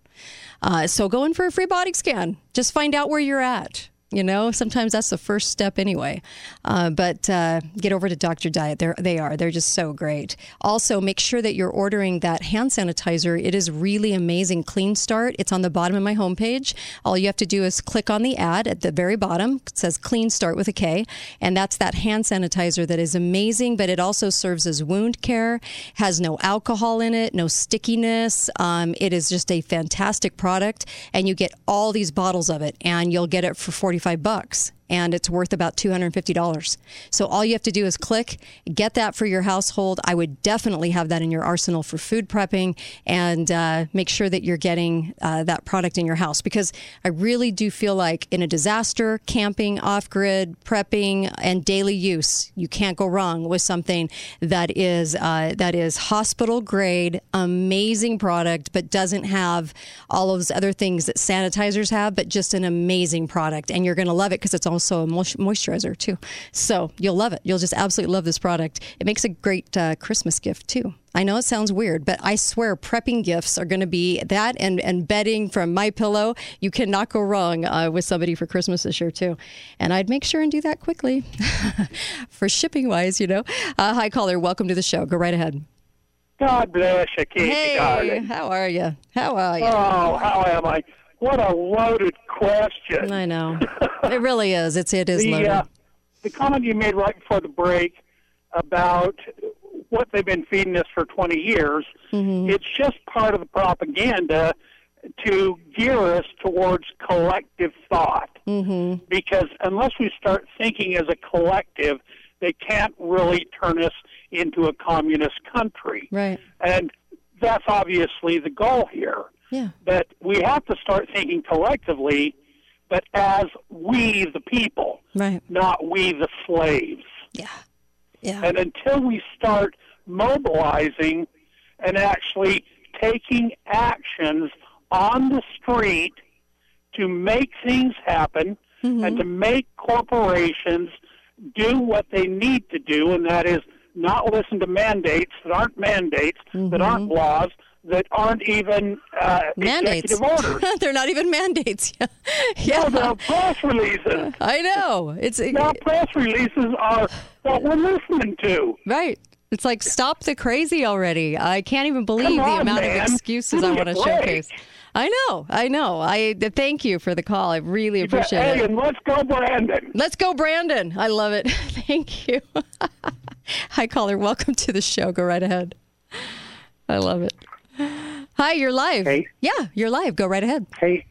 Uh, 0.61 0.85
so 0.85 1.07
go 1.07 1.23
in 1.23 1.33
for 1.33 1.45
a 1.45 1.51
free 1.51 1.65
body 1.65 1.93
scan. 1.93 2.35
Just 2.53 2.73
find 2.73 2.93
out 2.93 3.09
where 3.09 3.21
you're 3.21 3.39
at. 3.39 3.87
You 4.13 4.25
know, 4.25 4.51
sometimes 4.51 4.91
that's 4.91 5.09
the 5.09 5.17
first 5.17 5.49
step 5.49 5.79
anyway. 5.79 6.21
Uh, 6.65 6.89
but 6.89 7.29
uh, 7.29 7.61
get 7.77 7.93
over 7.93 8.09
to 8.09 8.15
Dr. 8.17 8.49
Diet. 8.49 8.77
They're, 8.77 8.93
they 8.99 9.17
are. 9.17 9.37
They're 9.37 9.51
just 9.51 9.73
so 9.73 9.93
great. 9.93 10.35
Also, 10.59 10.99
make 10.99 11.17
sure 11.17 11.41
that 11.41 11.55
you're 11.55 11.69
ordering 11.69 12.19
that 12.19 12.43
hand 12.43 12.71
sanitizer. 12.71 13.41
It 13.41 13.55
is 13.55 13.71
really 13.71 14.11
amazing. 14.11 14.63
Clean 14.63 14.95
Start. 14.95 15.37
It's 15.39 15.53
on 15.53 15.61
the 15.61 15.69
bottom 15.69 15.95
of 15.95 16.03
my 16.03 16.13
homepage. 16.13 16.73
All 17.05 17.17
you 17.17 17.27
have 17.27 17.37
to 17.37 17.45
do 17.45 17.63
is 17.63 17.79
click 17.79 18.09
on 18.09 18.21
the 18.21 18.35
ad 18.35 18.67
at 18.67 18.81
the 18.81 18.91
very 18.91 19.15
bottom. 19.15 19.61
It 19.67 19.77
says 19.77 19.97
Clean 19.97 20.29
Start 20.29 20.57
with 20.57 20.67
a 20.67 20.73
K. 20.73 21.05
And 21.39 21.55
that's 21.55 21.77
that 21.77 21.95
hand 21.95 22.25
sanitizer 22.25 22.85
that 22.87 22.99
is 22.99 23.15
amazing, 23.15 23.77
but 23.77 23.89
it 23.89 23.99
also 24.01 24.29
serves 24.29 24.67
as 24.67 24.83
wound 24.83 25.21
care, 25.21 25.61
has 25.93 26.19
no 26.19 26.37
alcohol 26.41 26.99
in 26.99 27.13
it, 27.13 27.33
no 27.33 27.47
stickiness. 27.47 28.49
Um, 28.59 28.93
it 28.99 29.13
is 29.13 29.29
just 29.29 29.49
a 29.49 29.61
fantastic 29.61 30.35
product. 30.35 30.85
And 31.13 31.29
you 31.29 31.33
get 31.33 31.53
all 31.65 31.93
these 31.93 32.11
bottles 32.11 32.49
of 32.49 32.61
it, 32.61 32.75
and 32.81 33.13
you'll 33.13 33.27
get 33.27 33.45
it 33.45 33.55
for 33.55 33.71
40 33.71 34.00
45 34.01 34.23
bucks 34.23 34.71
and 34.91 35.13
it's 35.13 35.29
worth 35.29 35.53
about 35.53 35.77
$250. 35.77 36.77
So 37.09 37.25
all 37.25 37.45
you 37.45 37.53
have 37.53 37.63
to 37.63 37.71
do 37.71 37.85
is 37.85 37.95
click, 37.95 38.37
get 38.71 38.93
that 38.95 39.15
for 39.15 39.25
your 39.25 39.43
household. 39.43 40.01
I 40.03 40.13
would 40.13 40.43
definitely 40.43 40.91
have 40.91 41.07
that 41.09 41.21
in 41.21 41.31
your 41.31 41.43
arsenal 41.43 41.81
for 41.81 41.97
food 41.97 42.27
prepping 42.27 42.77
and 43.05 43.49
uh, 43.49 43.85
make 43.93 44.09
sure 44.09 44.29
that 44.29 44.43
you're 44.43 44.57
getting 44.57 45.15
uh, 45.21 45.45
that 45.45 45.63
product 45.63 45.97
in 45.97 46.05
your 46.05 46.15
house 46.15 46.41
because 46.41 46.73
I 47.05 47.07
really 47.07 47.51
do 47.51 47.71
feel 47.71 47.95
like 47.95 48.27
in 48.31 48.41
a 48.41 48.47
disaster, 48.47 49.21
camping, 49.25 49.79
off 49.79 50.09
grid, 50.09 50.57
prepping, 50.65 51.33
and 51.37 51.63
daily 51.63 51.95
use, 51.95 52.51
you 52.55 52.67
can't 52.67 52.97
go 52.97 53.07
wrong 53.07 53.47
with 53.47 53.61
something 53.61 54.09
that 54.41 54.75
is 54.77 55.15
uh, 55.15 55.53
that 55.57 55.73
is 55.73 55.95
hospital 55.95 56.59
grade, 56.59 57.21
amazing 57.33 58.19
product, 58.19 58.73
but 58.73 58.89
doesn't 58.89 59.23
have 59.23 59.73
all 60.09 60.31
of 60.31 60.39
those 60.39 60.51
other 60.51 60.73
things 60.73 61.05
that 61.05 61.15
sanitizers 61.15 61.91
have, 61.91 62.13
but 62.13 62.27
just 62.27 62.53
an 62.53 62.65
amazing 62.65 63.27
product. 63.27 63.71
And 63.71 63.85
you're 63.85 63.95
going 63.95 64.07
to 64.07 64.13
love 64.13 64.33
it 64.33 64.41
because 64.41 64.53
it's 64.53 64.67
also 64.81 65.03
a 65.03 65.07
moisturizer 65.07 65.95
too. 65.95 66.17
So 66.51 66.91
you'll 66.97 67.15
love 67.15 67.33
it. 67.33 67.41
You'll 67.43 67.59
just 67.59 67.73
absolutely 67.73 68.13
love 68.13 68.25
this 68.25 68.39
product. 68.39 68.79
It 68.99 69.05
makes 69.05 69.23
a 69.23 69.29
great 69.29 69.75
uh, 69.77 69.95
Christmas 69.95 70.39
gift 70.39 70.67
too. 70.67 70.95
I 71.13 71.23
know 71.23 71.37
it 71.37 71.43
sounds 71.43 71.73
weird, 71.73 72.05
but 72.05 72.19
I 72.23 72.35
swear 72.35 72.75
prepping 72.75 73.23
gifts 73.23 73.57
are 73.57 73.65
going 73.65 73.81
to 73.81 73.87
be 73.87 74.23
that 74.23 74.55
and, 74.59 74.79
and 74.79 75.07
bedding 75.07 75.49
from 75.49 75.73
my 75.73 75.89
pillow. 75.89 76.35
You 76.61 76.71
cannot 76.71 77.09
go 77.09 77.19
wrong 77.19 77.65
uh, 77.65 77.91
with 77.91 78.05
somebody 78.05 78.33
for 78.33 78.47
Christmas 78.47 78.83
this 78.83 78.99
year 79.01 79.11
too. 79.11 79.37
And 79.77 79.93
I'd 79.93 80.09
make 80.09 80.23
sure 80.23 80.41
and 80.41 80.51
do 80.51 80.61
that 80.61 80.79
quickly 80.79 81.25
for 82.29 82.47
shipping 82.47 82.87
wise, 82.87 83.19
you 83.19 83.27
know. 83.27 83.43
Uh, 83.77 83.93
hi 83.93 84.09
caller, 84.09 84.39
welcome 84.39 84.67
to 84.69 84.75
the 84.75 84.81
show. 84.81 85.05
Go 85.05 85.17
right 85.17 85.33
ahead. 85.33 85.63
God 86.39 86.73
bless 86.73 87.07
you, 87.17 87.25
Katie. 87.25 87.49
Hey, 87.49 87.75
darling. 87.75 88.23
how 88.23 88.47
are 88.47 88.67
you? 88.67 88.95
How 89.13 89.35
are 89.35 89.59
you? 89.59 89.65
Oh, 89.65 90.17
how 90.17 90.43
am 90.47 90.65
I? 90.65 90.81
What 91.21 91.39
a 91.39 91.55
loaded 91.55 92.15
question. 92.27 93.11
I 93.11 93.25
know. 93.25 93.59
it 94.03 94.21
really 94.21 94.53
is. 94.53 94.75
It's 94.75 94.91
it 94.91 95.07
is 95.07 95.21
the, 95.21 95.31
loaded. 95.31 95.47
Uh, 95.49 95.63
the 96.23 96.31
comment 96.31 96.63
you 96.63 96.73
made 96.73 96.95
right 96.95 97.17
before 97.17 97.39
the 97.41 97.47
break 97.47 97.93
about 98.53 99.15
what 99.89 100.07
they've 100.11 100.25
been 100.25 100.45
feeding 100.49 100.75
us 100.77 100.85
for 100.95 101.05
20 101.05 101.39
years, 101.39 101.85
Mm-hmm. 102.11 102.49
it's 102.49 102.65
just 102.75 102.95
part 103.05 103.33
of 103.35 103.39
the 103.39 103.45
propaganda 103.45 104.53
to 105.25 105.57
gear 105.77 105.97
us 105.97 106.25
towards 106.43 106.85
collective 107.07 107.71
thought. 107.89 108.29
Mm-hmm. 108.47 109.03
Because 109.07 109.47
unless 109.63 109.91
we 109.99 110.11
start 110.19 110.45
thinking 110.57 110.95
as 110.95 111.05
a 111.07 111.15
collective, 111.15 111.97
they 112.39 112.51
can't 112.53 112.93
really 112.99 113.47
turn 113.61 113.81
us 113.81 113.93
into 114.31 114.63
a 114.65 114.73
communist 114.73 115.39
country. 115.55 116.09
Right. 116.11 116.39
And 116.65 116.91
that's 117.39 117.63
obviously 117.67 118.39
the 118.39 118.49
goal 118.49 118.89
here. 118.91 119.25
Yeah. 119.51 119.69
But 119.85 120.07
we 120.21 120.41
have 120.41 120.65
to 120.65 120.75
start 120.81 121.09
thinking 121.13 121.43
collectively, 121.47 122.35
but 122.89 123.03
as 123.13 123.45
we 123.69 124.25
the 124.33 124.39
people, 124.39 125.01
Right. 125.13 125.41
not 125.49 125.87
we 125.87 126.13
the 126.13 126.29
slaves. 126.45 127.03
Yeah. 127.33 127.47
Yeah. 128.21 128.41
And 128.43 128.57
until 128.57 129.01
we 129.01 129.21
start 129.35 129.75
mobilizing 130.05 131.27
and 131.79 131.97
actually 131.97 132.63
taking 133.01 133.51
actions 133.67 134.51
on 134.91 135.29
the 135.29 135.41
street 135.55 136.13
to 136.93 137.07
make 137.07 137.51
things 137.65 137.93
happen 138.05 138.57
mm-hmm. 138.83 139.03
and 139.03 139.17
to 139.17 139.23
make 139.23 139.67
corporations 139.77 140.89
do 141.55 141.79
what 141.79 142.05
they 142.11 142.27
need 142.27 142.69
to 142.69 142.79
do, 142.79 143.11
and 143.11 143.25
that 143.25 143.47
is 143.47 143.59
not 143.95 144.31
listen 144.31 144.59
to 144.59 144.67
mandates 144.67 145.31
that 145.43 145.51
aren't 145.51 145.77
mandates, 145.77 146.37
that 146.53 146.59
mm-hmm. 146.59 146.81
aren't 146.81 147.07
laws, 147.09 147.49
that 147.83 148.05
aren't 148.11 148.43
even 148.43 148.99
uh, 149.19 149.41
mandates. 149.57 150.19
They're 150.79 150.93
not 150.93 151.09
even 151.09 151.29
mandates. 151.29 151.93
Yeah. 152.57 152.77
No, 152.77 152.83
yeah. 152.83 152.89
they're 152.89 153.15
press 153.15 153.63
releases. 153.63 154.33
I 154.41 154.61
know. 154.61 155.15
It's 155.19 155.39
Now, 155.39 155.73
press 155.81 156.07
releases 156.15 156.73
are 156.77 157.07
what 157.43 157.63
we're 157.63 157.75
listening 157.75 158.35
to. 158.43 158.77
right. 158.85 159.17
It's 159.51 159.65
like 159.65 159.83
stop 159.83 160.23
the 160.23 160.33
crazy 160.35 160.85
already. 160.85 161.37
I 161.37 161.61
can't 161.61 161.87
even 161.87 162.05
believe 162.05 162.27
Come 162.27 162.37
the 162.37 162.61
amount 162.61 162.81
man. 162.81 163.01
of 163.05 163.11
excuses 163.11 163.61
Give 163.61 163.71
I 163.71 163.73
want 163.73 163.89
to 163.89 163.95
showcase. 163.95 164.47
I 164.95 165.09
know. 165.09 165.45
I 165.49 165.67
know. 165.67 165.99
I 165.99 166.35
thank 166.55 166.85
you 166.85 166.99
for 166.99 167.15
the 167.15 167.23
call. 167.23 167.51
I 167.51 167.57
really 167.57 168.01
appreciate 168.01 168.41
hey, 168.41 168.59
it. 168.59 168.69
and 168.69 168.77
let's 168.77 168.99
go, 169.05 169.23
Brandon. 169.23 169.91
Let's 169.93 170.15
go, 170.15 170.33
Brandon. 170.33 170.93
I 170.97 171.07
love 171.07 171.33
it. 171.33 171.49
Thank 171.51 172.27
you. 172.29 172.39
Hi, 173.71 173.87
caller. 173.87 174.17
Welcome 174.17 174.55
to 174.55 174.71
the 174.71 174.81
show. 174.81 175.11
Go 175.11 175.23
right 175.23 175.43
ahead. 175.43 175.75
I 176.87 176.97
love 176.97 177.21
it. 177.21 177.33
Hi, 178.43 178.53
you're 178.53 178.71
live. 178.71 179.05
Hey. 179.05 179.27
Yeah, 179.39 179.51
you're 179.75 179.91
live. 179.91 180.15
Go 180.15 180.25
right 180.25 180.43
ahead. 180.43 180.65
Hey, 180.79 181.05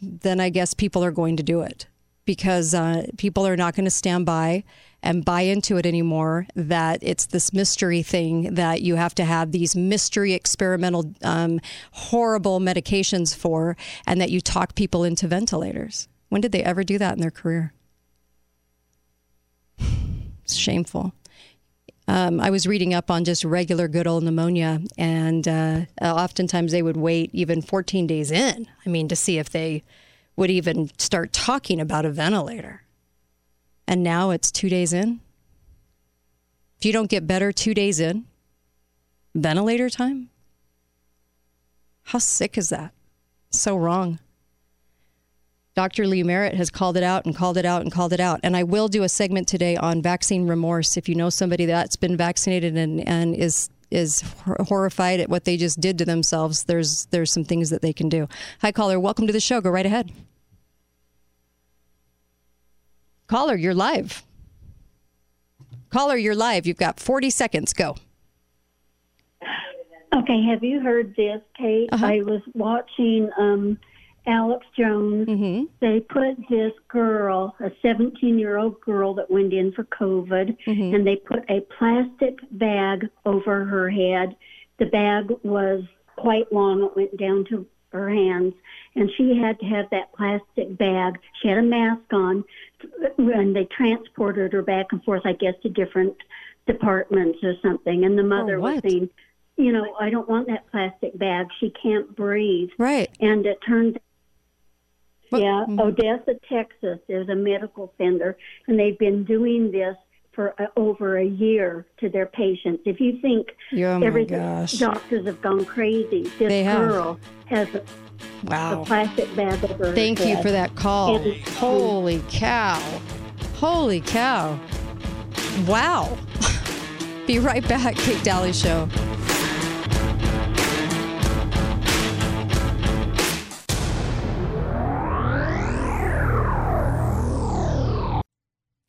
then 0.00 0.38
I 0.38 0.48
guess 0.48 0.74
people 0.74 1.02
are 1.02 1.10
going 1.10 1.36
to 1.38 1.42
do 1.42 1.62
it 1.62 1.88
because 2.24 2.72
uh, 2.72 3.06
people 3.16 3.44
are 3.44 3.56
not 3.56 3.74
going 3.74 3.84
to 3.84 3.90
stand 3.90 4.26
by 4.26 4.62
and 5.06 5.24
buy 5.24 5.42
into 5.42 5.76
it 5.76 5.86
anymore 5.86 6.46
that 6.54 6.98
it's 7.00 7.26
this 7.26 7.52
mystery 7.52 8.02
thing 8.02 8.54
that 8.54 8.82
you 8.82 8.96
have 8.96 9.14
to 9.14 9.24
have 9.24 9.52
these 9.52 9.76
mystery 9.76 10.32
experimental 10.32 11.14
um, 11.22 11.60
horrible 11.92 12.60
medications 12.60 13.34
for 13.34 13.76
and 14.06 14.20
that 14.20 14.30
you 14.30 14.40
talk 14.40 14.74
people 14.74 15.04
into 15.04 15.28
ventilators 15.28 16.08
when 16.28 16.40
did 16.40 16.52
they 16.52 16.62
ever 16.62 16.82
do 16.82 16.98
that 16.98 17.14
in 17.14 17.20
their 17.20 17.30
career 17.30 17.72
it's 19.78 20.54
shameful 20.54 21.14
um, 22.08 22.40
I 22.40 22.50
was 22.50 22.66
reading 22.66 22.94
up 22.94 23.10
on 23.10 23.24
just 23.24 23.44
regular 23.44 23.88
good 23.88 24.06
old 24.06 24.22
pneumonia, 24.22 24.80
and 24.96 25.48
uh, 25.48 25.86
oftentimes 26.00 26.70
they 26.70 26.82
would 26.82 26.96
wait 26.96 27.30
even 27.32 27.62
14 27.62 28.06
days 28.06 28.30
in. 28.30 28.68
I 28.84 28.88
mean, 28.88 29.08
to 29.08 29.16
see 29.16 29.38
if 29.38 29.50
they 29.50 29.82
would 30.36 30.50
even 30.50 30.90
start 30.98 31.32
talking 31.32 31.80
about 31.80 32.04
a 32.04 32.10
ventilator. 32.10 32.82
And 33.88 34.02
now 34.02 34.30
it's 34.30 34.50
two 34.50 34.68
days 34.68 34.92
in. 34.92 35.20
If 36.78 36.84
you 36.84 36.92
don't 36.92 37.10
get 37.10 37.26
better 37.26 37.52
two 37.52 37.74
days 37.74 38.00
in, 38.00 38.26
ventilator 39.34 39.88
time? 39.88 40.30
How 42.04 42.18
sick 42.18 42.58
is 42.58 42.68
that? 42.68 42.92
So 43.50 43.76
wrong. 43.76 44.18
Dr. 45.74 46.06
Lee 46.06 46.22
Merritt 46.22 46.54
has 46.54 46.70
called 46.70 46.96
it 46.96 47.02
out 47.02 47.26
and 47.26 47.36
called 47.36 47.58
it 47.58 47.66
out 47.66 47.82
and 47.82 47.92
called 47.92 48.14
it 48.14 48.20
out. 48.20 48.40
And 48.42 48.56
I 48.56 48.62
will 48.62 48.88
do 48.88 49.02
a 49.02 49.08
segment 49.08 49.46
today 49.46 49.76
on 49.76 50.00
vaccine 50.00 50.46
remorse. 50.46 50.96
If 50.96 51.06
you 51.06 51.14
know 51.14 51.28
somebody 51.28 51.66
that's 51.66 51.96
been 51.96 52.16
vaccinated 52.16 52.76
and, 52.76 53.06
and 53.06 53.34
is 53.34 53.68
is 53.90 54.24
horrified 54.46 55.20
at 55.20 55.28
what 55.28 55.44
they 55.44 55.56
just 55.56 55.80
did 55.80 55.98
to 55.98 56.04
themselves, 56.04 56.64
there's 56.64 57.04
there's 57.06 57.30
some 57.30 57.44
things 57.44 57.70
that 57.70 57.82
they 57.82 57.92
can 57.92 58.08
do. 58.08 58.26
Hi 58.62 58.72
caller, 58.72 58.98
welcome 58.98 59.26
to 59.26 59.32
the 59.34 59.40
show. 59.40 59.60
Go 59.60 59.68
right 59.68 59.86
ahead. 59.86 60.10
Caller, 63.26 63.56
you're 63.56 63.74
live. 63.74 64.22
Caller, 65.90 66.16
you're 66.16 66.34
live. 66.34 66.66
You've 66.66 66.76
got 66.76 67.00
40 67.00 67.30
seconds. 67.30 67.72
Go. 67.72 67.96
Okay, 70.14 70.44
have 70.50 70.62
you 70.62 70.80
heard 70.80 71.14
this, 71.16 71.40
Kate? 71.58 71.88
Uh-huh. 71.92 72.06
I 72.06 72.16
was 72.22 72.40
watching 72.54 73.28
um, 73.38 73.78
Alex 74.26 74.64
Jones. 74.78 75.28
Mm-hmm. 75.28 75.64
They 75.80 76.00
put 76.00 76.36
this 76.48 76.72
girl, 76.88 77.54
a 77.60 77.70
17 77.82 78.38
year 78.38 78.56
old 78.56 78.80
girl 78.80 79.14
that 79.14 79.30
went 79.30 79.52
in 79.52 79.72
for 79.72 79.84
COVID, 79.84 80.56
Mm-hmm. 80.66 80.94
and 80.94 81.06
they 81.06 81.16
put 81.16 81.40
a 81.50 81.60
plastic 81.78 82.38
bag 82.52 83.08
over 83.24 83.64
her 83.64 83.90
head. 83.90 84.36
The 84.78 84.86
bag 84.86 85.30
was 85.42 85.84
quite 86.16 86.50
long, 86.52 86.82
it 86.84 86.96
went 86.96 87.16
down 87.18 87.44
to 87.50 87.66
her 87.92 88.08
hands, 88.08 88.54
and 88.94 89.10
she 89.16 89.38
had 89.40 89.58
to 89.60 89.66
have 89.66 89.86
that 89.90 90.12
plastic 90.14 90.76
bag. 90.78 91.18
She 91.42 91.48
had 91.48 91.58
a 91.58 91.62
mask 91.62 92.10
on, 92.12 92.44
and 93.18 93.54
they 93.54 93.64
transported 93.64 94.52
her 94.52 94.62
back 94.62 94.86
and 94.92 95.02
forth, 95.04 95.22
I 95.24 95.32
guess, 95.32 95.54
to 95.62 95.68
different 95.68 96.16
departments 96.66 97.38
or 97.42 97.54
something. 97.62 98.04
And 98.04 98.18
the 98.18 98.22
mother 98.22 98.60
was 98.60 98.80
saying, 98.82 99.08
you 99.56 99.72
know, 99.72 99.96
I 99.98 100.10
don't 100.10 100.28
want 100.28 100.48
that 100.48 100.70
plastic 100.70 101.16
bag. 101.18 101.46
She 101.60 101.70
can't 101.70 102.14
breathe. 102.14 102.70
Right. 102.78 103.08
And 103.20 103.46
it 103.46 103.58
turned 103.66 103.98
What- 105.30 105.42
yeah, 105.42 105.64
mhm. 105.68 105.80
Odessa, 105.80 106.34
Texas. 106.48 107.00
There's 107.08 107.28
a 107.28 107.34
medical 107.34 107.92
center, 107.98 108.36
and 108.68 108.78
they've 108.78 108.98
been 108.98 109.24
doing 109.24 109.72
this 109.72 109.96
for 110.36 110.54
uh, 110.60 110.66
over 110.76 111.16
a 111.18 111.24
year 111.24 111.84
to 111.98 112.08
their 112.08 112.26
patients. 112.26 112.82
If 112.84 113.00
you 113.00 113.18
think 113.20 113.48
oh 113.74 114.02
everything, 114.02 114.38
doctors 114.78 115.26
have 115.26 115.42
gone 115.42 115.64
crazy, 115.64 116.24
this 116.38 116.48
They 116.48 116.62
have. 116.62 116.78
girl 116.88 117.18
has 117.46 117.66
a, 117.74 117.82
Wow. 118.44 118.82
a 118.82 118.84
plastic 118.84 119.34
bag 119.34 119.64
over 119.64 119.92
Thank 119.94 120.20
you 120.24 120.40
for 120.42 120.50
that 120.50 120.74
call. 120.76 121.18
Holy 121.54 122.22
cow. 122.28 122.78
Holy 123.54 124.02
cow. 124.02 124.60
Wow. 125.66 126.16
Be 127.26 127.38
right 127.38 127.66
back, 127.66 127.96
Kate 127.96 128.22
Dalley 128.22 128.52
Show. 128.52 128.88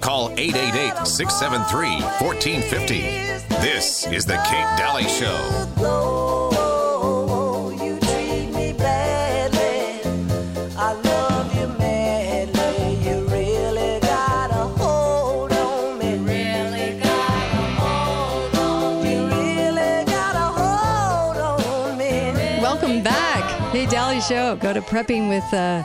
Call 0.00 0.30
888 0.38 1.06
673 1.06 2.02
1450. 2.26 3.00
This 3.60 4.06
is 4.06 4.24
The 4.24 4.36
Kate 4.46 4.78
Dalley 4.78 5.08
Show. 5.08 5.68
Welcome 22.60 23.02
back. 23.02 23.42
Hey, 23.72 23.86
Dalley 23.86 24.20
Show. 24.20 24.56
Go 24.56 24.72
to 24.72 24.80
prepping 24.80 25.28
with, 25.28 25.44
uh, 25.52 25.82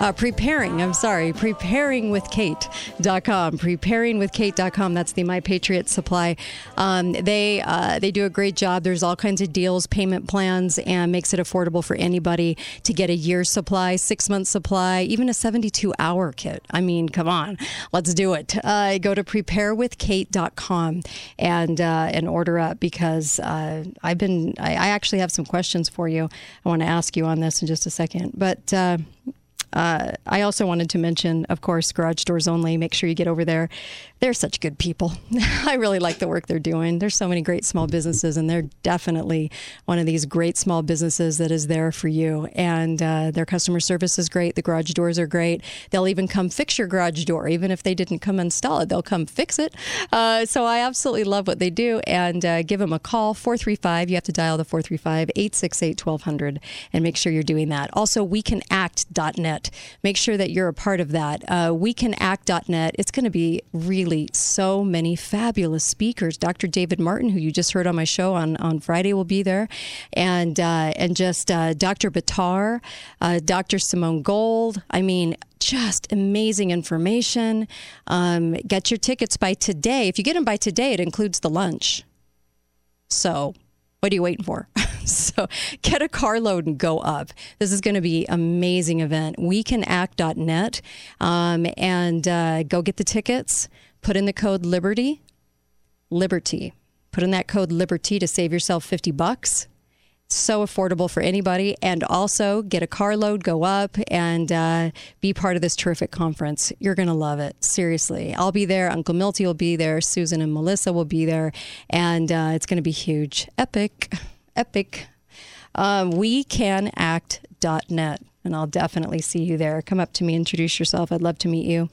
uh, 0.00 0.12
preparing, 0.12 0.82
I'm 0.82 0.94
sorry, 0.94 1.32
preparingwithkate.com. 1.32 3.58
Preparingwithkate.com. 3.58 4.94
That's 4.94 5.12
the 5.12 5.24
My 5.24 5.40
Patriot 5.40 5.88
Supply. 5.88 6.36
Um, 6.76 7.12
they, 7.12 7.62
uh, 7.62 7.98
they 7.98 8.10
do 8.10 8.24
a 8.24 8.30
great 8.30 8.56
job. 8.56 8.82
There's 8.82 9.02
all 9.02 9.16
kinds 9.16 9.40
of 9.40 9.52
deals, 9.52 9.86
payment 9.86 10.28
plans, 10.28 10.78
and 10.80 11.12
makes 11.12 11.32
it 11.32 11.40
affordable 11.40 11.84
for 11.84 11.96
anybody 11.96 12.56
to 12.82 12.92
get 12.92 13.10
a 13.10 13.14
year's 13.14 13.50
supply, 13.50 13.96
six 13.96 14.28
month 14.28 14.48
supply, 14.48 15.02
even 15.02 15.28
a 15.28 15.34
72 15.34 15.92
hour 15.98 16.32
kit. 16.32 16.64
I 16.70 16.80
mean, 16.80 17.08
come 17.08 17.28
on, 17.28 17.58
let's 17.92 18.14
do 18.14 18.34
it. 18.34 18.56
Uh, 18.64 18.98
go 18.98 19.14
to 19.14 19.24
preparewithkate.com 19.24 21.02
and, 21.38 21.80
uh, 21.80 22.10
and 22.12 22.28
order 22.28 22.58
up 22.58 22.80
because 22.80 23.38
uh, 23.40 23.84
I've 24.02 24.18
been, 24.18 24.54
I, 24.58 24.72
I 24.72 24.88
actually 24.88 25.20
have 25.20 25.32
some 25.32 25.44
questions 25.44 25.88
for 25.88 26.08
you. 26.08 26.28
I 26.64 26.68
want 26.68 26.82
to 26.82 26.88
ask 26.88 27.16
you 27.16 27.24
on 27.24 27.40
this 27.40 27.62
in 27.62 27.68
just 27.68 27.86
a 27.86 27.90
second. 27.90 28.32
But 28.36 28.72
uh, 29.74 30.12
I 30.26 30.42
also 30.42 30.66
wanted 30.66 30.88
to 30.90 30.98
mention, 30.98 31.44
of 31.46 31.60
course, 31.60 31.92
Garage 31.92 32.24
Doors 32.24 32.48
Only. 32.48 32.76
Make 32.76 32.94
sure 32.94 33.08
you 33.08 33.14
get 33.14 33.28
over 33.28 33.44
there. 33.44 33.68
They're 34.24 34.32
such 34.32 34.60
good 34.60 34.78
people. 34.78 35.12
I 35.66 35.74
really 35.74 35.98
like 35.98 36.16
the 36.16 36.26
work 36.26 36.46
they're 36.46 36.58
doing. 36.58 36.98
There's 36.98 37.14
so 37.14 37.28
many 37.28 37.42
great 37.42 37.62
small 37.62 37.86
businesses, 37.86 38.38
and 38.38 38.48
they're 38.48 38.70
definitely 38.82 39.50
one 39.84 39.98
of 39.98 40.06
these 40.06 40.24
great 40.24 40.56
small 40.56 40.80
businesses 40.80 41.36
that 41.36 41.50
is 41.50 41.66
there 41.66 41.92
for 41.92 42.08
you. 42.08 42.46
And 42.54 43.02
uh, 43.02 43.32
their 43.32 43.44
customer 43.44 43.80
service 43.80 44.18
is 44.18 44.30
great. 44.30 44.54
The 44.54 44.62
garage 44.62 44.92
doors 44.92 45.18
are 45.18 45.26
great. 45.26 45.60
They'll 45.90 46.08
even 46.08 46.26
come 46.26 46.48
fix 46.48 46.78
your 46.78 46.86
garage 46.86 47.22
door, 47.26 47.48
even 47.48 47.70
if 47.70 47.82
they 47.82 47.94
didn't 47.94 48.20
come 48.20 48.40
install 48.40 48.80
it. 48.80 48.88
They'll 48.88 49.02
come 49.02 49.26
fix 49.26 49.58
it. 49.58 49.74
Uh, 50.10 50.46
so 50.46 50.64
I 50.64 50.78
absolutely 50.78 51.24
love 51.24 51.46
what 51.46 51.58
they 51.58 51.68
do. 51.68 52.00
And 52.06 52.46
uh, 52.46 52.62
give 52.62 52.80
them 52.80 52.94
a 52.94 52.98
call 52.98 53.34
435. 53.34 54.08
You 54.08 54.16
have 54.16 54.24
to 54.24 54.32
dial 54.32 54.56
the 54.56 54.64
435 54.64 55.32
868 55.36 56.06
1200 56.06 56.60
and 56.94 57.04
make 57.04 57.18
sure 57.18 57.30
you're 57.30 57.42
doing 57.42 57.68
that. 57.68 57.90
Also, 57.92 58.26
wecanact.net. 58.26 59.70
Make 60.02 60.16
sure 60.16 60.38
that 60.38 60.50
you're 60.50 60.68
a 60.68 60.72
part 60.72 61.00
of 61.00 61.12
that. 61.12 61.44
Uh, 61.46 61.72
wecanact.net. 61.72 62.96
It's 62.98 63.10
going 63.10 63.24
to 63.24 63.30
be 63.30 63.60
really 63.74 64.13
so 64.32 64.84
many 64.84 65.16
fabulous 65.16 65.84
speakers. 65.84 66.36
Dr. 66.36 66.66
David 66.66 67.00
Martin, 67.00 67.30
who 67.30 67.38
you 67.38 67.50
just 67.50 67.72
heard 67.72 67.86
on 67.86 67.94
my 67.96 68.04
show 68.04 68.34
on, 68.34 68.56
on 68.56 68.80
Friday, 68.80 69.12
will 69.12 69.24
be 69.24 69.42
there, 69.42 69.68
and 70.12 70.58
uh, 70.58 70.92
and 70.96 71.16
just 71.16 71.50
uh, 71.50 71.74
Dr. 71.74 72.10
Batar, 72.10 72.80
uh, 73.20 73.40
Dr. 73.44 73.78
Simone 73.78 74.22
Gold. 74.22 74.82
I 74.90 75.02
mean, 75.02 75.36
just 75.64 76.12
amazing 76.12 76.70
information. 76.70 77.66
Um, 78.06 78.52
get 78.66 78.90
your 78.90 78.98
tickets 78.98 79.36
by 79.36 79.54
today. 79.54 80.08
If 80.08 80.18
you 80.18 80.24
get 80.24 80.34
them 80.34 80.44
by 80.44 80.56
today, 80.56 80.92
it 80.92 81.00
includes 81.00 81.40
the 81.40 81.50
lunch. 81.50 82.04
So, 83.08 83.54
what 84.00 84.12
are 84.12 84.14
you 84.14 84.22
waiting 84.22 84.44
for? 84.44 84.68
so, 85.04 85.46
get 85.82 86.02
a 86.02 86.08
carload 86.08 86.66
and 86.66 86.76
go 86.78 86.98
up. 86.98 87.30
This 87.58 87.72
is 87.72 87.80
going 87.80 87.94
to 87.94 88.00
be 88.00 88.26
amazing 88.28 89.00
event. 89.00 89.36
WeCanAct.net 89.38 90.80
um, 91.20 91.66
and 91.76 92.28
uh, 92.28 92.62
go 92.64 92.82
get 92.82 92.96
the 92.96 93.04
tickets. 93.04 93.68
Put 94.04 94.16
in 94.18 94.26
the 94.26 94.34
code 94.34 94.66
Liberty. 94.66 95.22
Liberty. 96.10 96.74
Put 97.10 97.24
in 97.24 97.30
that 97.30 97.48
code 97.48 97.72
Liberty 97.72 98.18
to 98.18 98.28
save 98.28 98.52
yourself 98.52 98.84
50 98.84 99.12
bucks. 99.12 99.66
So 100.28 100.62
affordable 100.62 101.10
for 101.10 101.22
anybody. 101.22 101.74
And 101.80 102.04
also 102.04 102.60
get 102.60 102.82
a 102.82 102.86
carload 102.86 103.42
go 103.42 103.64
up 103.64 103.96
and 104.08 104.52
uh, 104.52 104.90
be 105.22 105.32
part 105.32 105.56
of 105.56 105.62
this 105.62 105.74
terrific 105.74 106.10
conference. 106.10 106.70
You're 106.78 106.94
going 106.94 107.08
to 107.08 107.14
love 107.14 107.40
it. 107.40 107.64
Seriously. 107.64 108.34
I'll 108.34 108.52
be 108.52 108.66
there. 108.66 108.90
Uncle 108.90 109.14
milty 109.14 109.46
will 109.46 109.54
be 109.54 109.74
there. 109.74 110.02
Susan 110.02 110.42
and 110.42 110.52
melissa 110.52 110.92
will 110.92 111.06
be 111.06 111.24
there. 111.24 111.50
And 111.88 112.30
uh, 112.30 112.50
it's 112.52 112.66
going 112.66 112.76
to 112.76 112.82
be 112.82 112.90
huge. 112.90 113.48
Epic. 113.56 114.12
Epic. 114.54 115.06
Um, 115.74 116.12
wecanact.net 116.12 118.20
and 118.46 118.54
i'll 118.54 118.66
definitely 118.66 119.22
see 119.22 119.42
you 119.42 119.56
there. 119.56 119.80
Come 119.80 119.98
up 119.98 120.12
to 120.12 120.24
me. 120.24 120.36
Introduce 120.36 120.78
yourself. 120.78 121.10
I'd 121.10 121.22
love 121.22 121.38
to 121.38 121.48
meet 121.48 121.64
you 121.64 121.88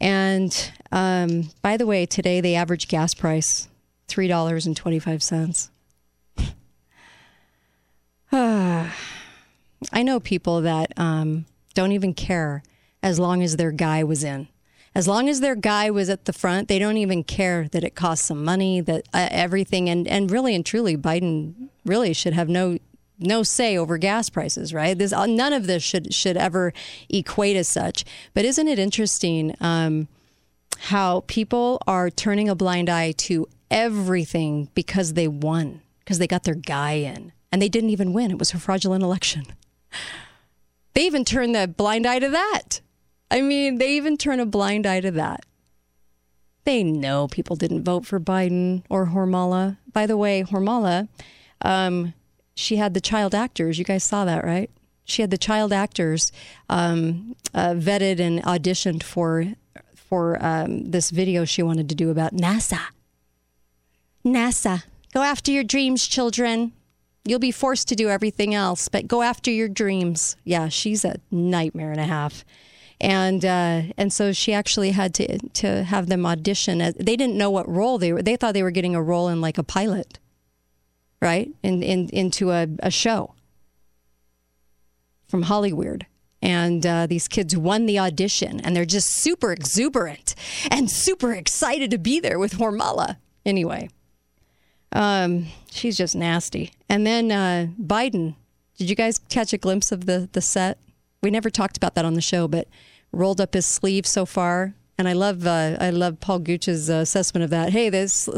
and 0.00 0.72
um, 0.92 1.50
by 1.62 1.76
the 1.76 1.86
way 1.86 2.06
today 2.06 2.40
the 2.40 2.54
average 2.54 2.88
gas 2.88 3.14
price 3.14 3.68
$3.25 4.08 5.70
I 9.92 10.02
know 10.02 10.20
people 10.20 10.62
that 10.62 10.92
um, 10.96 11.46
don't 11.74 11.92
even 11.92 12.14
care 12.14 12.62
as 13.02 13.18
long 13.18 13.42
as 13.42 13.56
their 13.56 13.70
guy 13.70 14.02
was 14.02 14.24
in. 14.24 14.48
As 14.94 15.06
long 15.06 15.28
as 15.28 15.40
their 15.40 15.54
guy 15.54 15.90
was 15.90 16.08
at 16.08 16.24
the 16.24 16.32
front, 16.32 16.68
they 16.68 16.78
don't 16.78 16.96
even 16.96 17.22
care 17.22 17.68
that 17.68 17.84
it 17.84 17.94
costs 17.94 18.26
some 18.26 18.42
money, 18.42 18.80
that 18.80 19.06
uh, 19.12 19.28
everything, 19.30 19.90
and, 19.90 20.08
and 20.08 20.30
really 20.30 20.54
and 20.54 20.64
truly, 20.64 20.96
Biden 20.96 21.68
really 21.84 22.14
should 22.14 22.32
have 22.32 22.48
no 22.48 22.78
no 23.18 23.42
say 23.42 23.76
over 23.76 23.98
gas 23.98 24.28
prices, 24.28 24.74
right? 24.74 24.96
This 24.96 25.12
uh, 25.12 25.26
none 25.26 25.52
of 25.52 25.66
this 25.66 25.82
should 25.82 26.12
should 26.12 26.36
ever 26.36 26.72
equate 27.08 27.56
as 27.56 27.68
such. 27.68 28.04
But 28.34 28.44
isn't 28.44 28.68
it 28.68 28.78
interesting 28.78 29.54
um, 29.60 30.08
how 30.78 31.24
people 31.26 31.80
are 31.86 32.10
turning 32.10 32.48
a 32.48 32.54
blind 32.54 32.88
eye 32.88 33.12
to 33.12 33.46
everything 33.70 34.68
because 34.74 35.14
they 35.14 35.28
won, 35.28 35.82
because 36.00 36.18
they 36.18 36.26
got 36.26 36.44
their 36.44 36.54
guy 36.54 36.92
in 36.92 37.32
and 37.50 37.62
they 37.62 37.68
didn't 37.68 37.90
even 37.90 38.12
win. 38.12 38.30
It 38.30 38.38
was 38.38 38.52
a 38.52 38.58
fraudulent 38.58 39.02
election. 39.02 39.46
They 40.94 41.04
even 41.04 41.26
turn 41.26 41.52
the 41.52 41.68
blind 41.68 42.06
eye 42.06 42.20
to 42.20 42.30
that. 42.30 42.80
I 43.30 43.42
mean, 43.42 43.76
they 43.76 43.96
even 43.96 44.16
turn 44.16 44.40
a 44.40 44.46
blind 44.46 44.86
eye 44.86 45.00
to 45.00 45.10
that. 45.10 45.44
They 46.64 46.82
know 46.82 47.28
people 47.28 47.54
didn't 47.54 47.84
vote 47.84 48.06
for 48.06 48.18
Biden 48.18 48.82
or 48.88 49.08
Hormala. 49.08 49.76
By 49.92 50.06
the 50.06 50.16
way, 50.16 50.42
Hormala, 50.42 51.08
um, 51.60 52.14
she 52.56 52.76
had 52.76 52.94
the 52.94 53.00
child 53.00 53.34
actors. 53.34 53.78
You 53.78 53.84
guys 53.84 54.02
saw 54.02 54.24
that, 54.24 54.44
right? 54.44 54.70
She 55.04 55.22
had 55.22 55.30
the 55.30 55.38
child 55.38 55.72
actors 55.72 56.32
um, 56.68 57.36
uh, 57.54 57.74
vetted 57.74 58.18
and 58.18 58.42
auditioned 58.42 59.04
for 59.04 59.44
for 59.94 60.38
um, 60.44 60.90
this 60.90 61.10
video 61.10 61.44
she 61.44 61.62
wanted 61.62 61.88
to 61.88 61.94
do 61.94 62.10
about 62.10 62.32
NASA. 62.32 62.80
NASA, 64.24 64.84
go 65.12 65.22
after 65.22 65.52
your 65.52 65.64
dreams, 65.64 66.06
children. 66.06 66.72
You'll 67.24 67.40
be 67.40 67.50
forced 67.50 67.88
to 67.88 67.96
do 67.96 68.08
everything 68.08 68.54
else, 68.54 68.88
but 68.88 69.08
go 69.08 69.22
after 69.22 69.50
your 69.50 69.68
dreams. 69.68 70.36
Yeah, 70.44 70.68
she's 70.68 71.04
a 71.04 71.16
nightmare 71.30 71.90
and 71.90 72.00
a 72.00 72.04
half. 72.04 72.44
And 73.00 73.44
uh, 73.44 73.82
and 73.98 74.12
so 74.12 74.32
she 74.32 74.52
actually 74.54 74.92
had 74.92 75.12
to 75.14 75.38
to 75.38 75.84
have 75.84 76.06
them 76.06 76.24
audition. 76.24 76.78
They 76.78 77.16
didn't 77.16 77.36
know 77.36 77.50
what 77.50 77.68
role 77.68 77.98
they 77.98 78.12
were. 78.12 78.22
They 78.22 78.36
thought 78.36 78.54
they 78.54 78.62
were 78.62 78.70
getting 78.70 78.94
a 78.94 79.02
role 79.02 79.28
in 79.28 79.40
like 79.40 79.58
a 79.58 79.62
pilot, 79.62 80.18
right? 81.26 81.50
In, 81.64 81.82
in 81.82 82.08
into 82.10 82.52
a, 82.52 82.68
a 82.78 82.90
show 82.90 83.34
from 85.26 85.42
Hollywood. 85.42 86.06
And 86.40 86.86
uh, 86.86 87.06
these 87.08 87.26
kids 87.26 87.56
won 87.56 87.86
the 87.86 87.98
audition, 87.98 88.60
and 88.60 88.76
they're 88.76 88.84
just 88.84 89.08
super 89.08 89.50
exuberant 89.50 90.36
and 90.70 90.88
super 90.88 91.32
excited 91.32 91.90
to 91.90 91.98
be 91.98 92.20
there 92.20 92.38
with 92.38 92.52
Hormala. 92.58 93.16
Anyway, 93.44 93.88
um, 94.92 95.46
she's 95.70 95.96
just 95.96 96.14
nasty. 96.14 96.72
And 96.88 97.04
then 97.06 97.32
uh, 97.32 97.66
Biden. 97.80 98.36
Did 98.78 98.88
you 98.90 98.94
guys 98.94 99.18
catch 99.18 99.52
a 99.52 99.58
glimpse 99.58 99.90
of 99.90 100.06
the 100.06 100.28
the 100.30 100.42
set? 100.42 100.78
We 101.22 101.30
never 101.30 101.50
talked 101.50 101.76
about 101.76 101.94
that 101.94 102.04
on 102.04 102.14
the 102.14 102.20
show, 102.20 102.46
but 102.46 102.68
rolled 103.10 103.40
up 103.40 103.54
his 103.54 103.66
sleeve 103.66 104.06
so 104.06 104.24
far. 104.26 104.74
And 104.98 105.08
I 105.08 105.14
love 105.14 105.46
uh, 105.46 105.76
I 105.80 105.90
love 105.90 106.20
Paul 106.20 106.38
Gooch's 106.40 106.88
assessment 106.88 107.42
of 107.44 107.50
that. 107.50 107.70
Hey, 107.70 107.88
this 107.90 108.28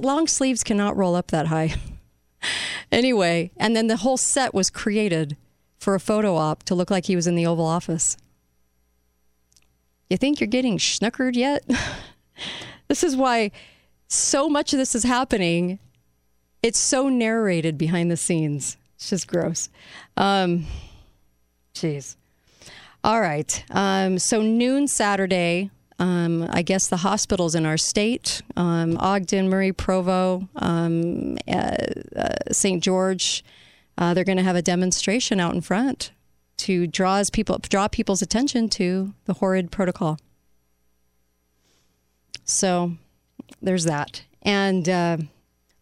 long 0.00 0.26
sleeves 0.26 0.64
cannot 0.64 0.96
roll 0.96 1.14
up 1.14 1.30
that 1.30 1.46
high. 1.46 1.74
anyway, 2.92 3.50
and 3.56 3.74
then 3.74 3.88
the 3.88 3.96
whole 3.98 4.16
set 4.16 4.54
was 4.54 4.70
created 4.70 5.36
for 5.78 5.94
a 5.94 6.00
photo 6.00 6.36
op 6.36 6.62
to 6.64 6.74
look 6.74 6.90
like 6.90 7.06
he 7.06 7.16
was 7.16 7.26
in 7.26 7.34
the 7.34 7.46
Oval 7.46 7.66
Office. 7.66 8.16
You 10.08 10.16
think 10.16 10.40
you're 10.40 10.46
getting 10.46 10.78
snookered 10.78 11.34
yet? 11.34 11.64
this 12.88 13.02
is 13.02 13.16
why 13.16 13.50
so 14.06 14.48
much 14.48 14.72
of 14.72 14.78
this 14.78 14.94
is 14.94 15.02
happening 15.02 15.78
it's 16.62 16.78
so 16.78 17.08
narrated 17.08 17.76
behind 17.76 18.10
the 18.10 18.16
scenes. 18.16 18.76
It's 18.94 19.10
just 19.10 19.26
gross. 19.26 19.68
Um, 20.16 20.66
jeez. 21.74 22.16
All 23.02 23.20
right. 23.20 23.64
Um, 23.70 24.18
so 24.18 24.42
noon 24.42 24.86
Saturday. 24.86 25.70
Um, 26.02 26.48
I 26.50 26.62
guess 26.62 26.88
the 26.88 26.96
hospitals 26.96 27.54
in 27.54 27.64
our 27.64 27.76
state, 27.76 28.42
um, 28.56 28.96
Ogden, 28.98 29.48
Murray, 29.48 29.70
Provo, 29.70 30.48
um, 30.56 31.38
uh, 31.46 31.76
uh, 32.16 32.34
St. 32.50 32.82
George, 32.82 33.44
uh, 33.96 34.12
they're 34.12 34.24
going 34.24 34.36
to 34.36 34.42
have 34.42 34.56
a 34.56 34.62
demonstration 34.62 35.38
out 35.38 35.54
in 35.54 35.60
front 35.60 36.10
to 36.56 36.88
draws 36.88 37.30
people 37.30 37.58
draw 37.68 37.86
people's 37.86 38.20
attention 38.20 38.68
to 38.70 39.14
the 39.26 39.34
horrid 39.34 39.70
protocol. 39.70 40.18
So 42.42 42.94
there's 43.60 43.84
that. 43.84 44.24
And 44.42 44.88
uh, 44.88 45.18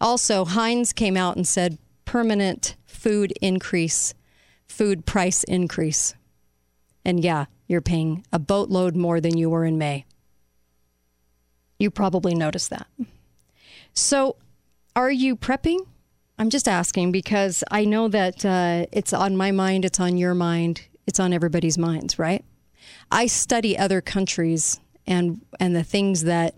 also, 0.03 0.45
Heinz 0.45 0.93
came 0.93 1.17
out 1.17 1.37
and 1.37 1.49
said 1.49 1.79
permanent 2.05 2.77
food 2.85 3.33
increase, 3.41 4.13
food 4.69 5.07
price 5.07 5.45
increase. 5.45 6.15
And 7.07 7.25
yeah, 7.25 7.47
you're 7.69 7.81
paying 7.81 8.23
a 8.35 8.39
boatload 8.39 8.97
more 8.97 9.19
than 9.19 9.39
you 9.39 9.49
were 9.49 9.65
in 9.65 9.79
May. 9.79 10.05
You 11.81 11.91
probably 11.91 12.35
noticed 12.35 12.71
that. 12.71 12.87
So, 13.95 14.37
are 14.95 15.11
you 15.11 15.35
prepping? 15.35 15.79
I'm 16.39 16.51
just 16.51 16.69
asking 16.69 17.11
because 17.11 17.65
I 17.71 17.85
know 17.85 18.07
that 18.09 18.45
uh, 18.45 18.87
it's 18.93 19.13
on 19.13 19.37
my 19.37 19.51
mind, 19.51 19.85
it's 19.85 19.99
on 19.99 20.17
your 20.17 20.35
mind, 20.35 20.83
it's 21.07 21.19
on 21.19 21.33
everybody's 21.33 21.79
minds, 21.79 22.19
right? 22.19 22.45
I 23.11 23.27
study 23.27 23.77
other 23.77 24.01
countries 24.01 24.79
and 25.07 25.41
and 25.59 25.75
the 25.75 25.83
things 25.83 26.25
that 26.25 26.55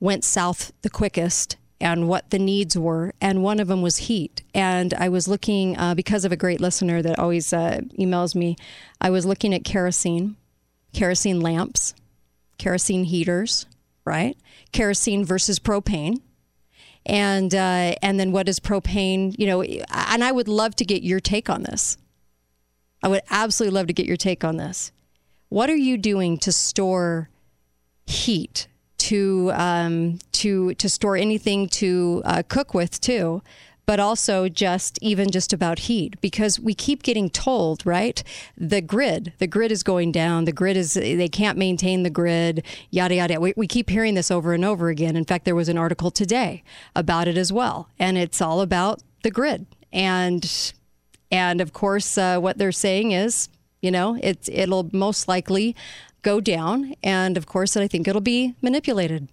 went 0.00 0.24
south 0.24 0.72
the 0.82 0.90
quickest 0.90 1.56
and 1.80 2.08
what 2.08 2.30
the 2.30 2.38
needs 2.38 2.76
were. 2.76 3.14
And 3.20 3.42
one 3.42 3.60
of 3.60 3.68
them 3.68 3.82
was 3.82 3.98
heat. 3.98 4.42
And 4.54 4.94
I 4.94 5.08
was 5.08 5.28
looking, 5.28 5.76
uh, 5.76 5.94
because 5.94 6.24
of 6.24 6.32
a 6.32 6.36
great 6.36 6.60
listener 6.60 7.02
that 7.02 7.18
always 7.18 7.52
uh, 7.52 7.80
emails 7.98 8.34
me, 8.34 8.56
I 9.00 9.10
was 9.10 9.26
looking 9.26 9.54
at 9.54 9.64
kerosene, 9.64 10.36
kerosene 10.92 11.40
lamps, 11.40 11.94
kerosene 12.58 13.04
heaters, 13.04 13.66
right? 14.06 14.36
Kerosene 14.72 15.24
versus 15.24 15.58
propane. 15.58 16.20
And 17.04 17.54
uh, 17.54 17.94
and 18.02 18.18
then 18.18 18.32
what 18.32 18.48
is 18.48 18.58
propane? 18.58 19.34
You 19.38 19.46
know, 19.46 19.62
and 19.62 20.24
I 20.24 20.32
would 20.32 20.48
love 20.48 20.74
to 20.76 20.84
get 20.84 21.02
your 21.02 21.20
take 21.20 21.50
on 21.50 21.62
this. 21.62 21.98
I 23.02 23.08
would 23.08 23.22
absolutely 23.30 23.74
love 23.74 23.86
to 23.88 23.92
get 23.92 24.06
your 24.06 24.16
take 24.16 24.42
on 24.42 24.56
this. 24.56 24.90
What 25.48 25.70
are 25.70 25.76
you 25.76 25.98
doing 25.98 26.38
to 26.38 26.50
store 26.50 27.28
heat 28.06 28.66
to 28.98 29.52
um, 29.54 30.18
to 30.32 30.74
to 30.74 30.88
store 30.88 31.16
anything 31.16 31.68
to 31.68 32.22
uh, 32.24 32.42
cook 32.48 32.74
with 32.74 33.00
too 33.00 33.42
but 33.86 34.00
also 34.00 34.48
just 34.48 34.98
even 35.00 35.30
just 35.30 35.52
about 35.52 35.80
heat 35.80 36.20
because 36.20 36.60
we 36.60 36.74
keep 36.74 37.02
getting 37.02 37.30
told 37.30 37.84
right 37.86 38.22
the 38.56 38.80
grid 38.80 39.32
the 39.38 39.46
grid 39.46 39.72
is 39.72 39.82
going 39.82 40.12
down 40.12 40.44
the 40.44 40.52
grid 40.52 40.76
is 40.76 40.94
they 40.94 41.28
can't 41.28 41.56
maintain 41.56 42.02
the 42.02 42.10
grid 42.10 42.64
yada 42.90 43.14
yada 43.14 43.40
we, 43.40 43.54
we 43.56 43.66
keep 43.66 43.88
hearing 43.88 44.14
this 44.14 44.30
over 44.30 44.52
and 44.52 44.64
over 44.64 44.88
again 44.88 45.16
in 45.16 45.24
fact 45.24 45.44
there 45.44 45.54
was 45.54 45.68
an 45.68 45.78
article 45.78 46.10
today 46.10 46.62
about 46.94 47.28
it 47.28 47.38
as 47.38 47.52
well 47.52 47.88
and 47.98 48.18
it's 48.18 48.40
all 48.40 48.60
about 48.60 49.02
the 49.22 49.30
grid 49.30 49.66
and 49.92 50.72
and 51.30 51.60
of 51.60 51.72
course 51.72 52.18
uh, 52.18 52.38
what 52.38 52.58
they're 52.58 52.72
saying 52.72 53.12
is 53.12 53.48
you 53.80 53.90
know 53.90 54.18
it's 54.22 54.48
it'll 54.52 54.88
most 54.92 55.28
likely 55.28 55.74
go 56.26 56.40
down. 56.40 56.92
And 57.04 57.36
of 57.36 57.46
course, 57.46 57.76
I 57.76 57.86
think 57.86 58.08
it'll 58.08 58.20
be 58.20 58.56
manipulated. 58.60 59.28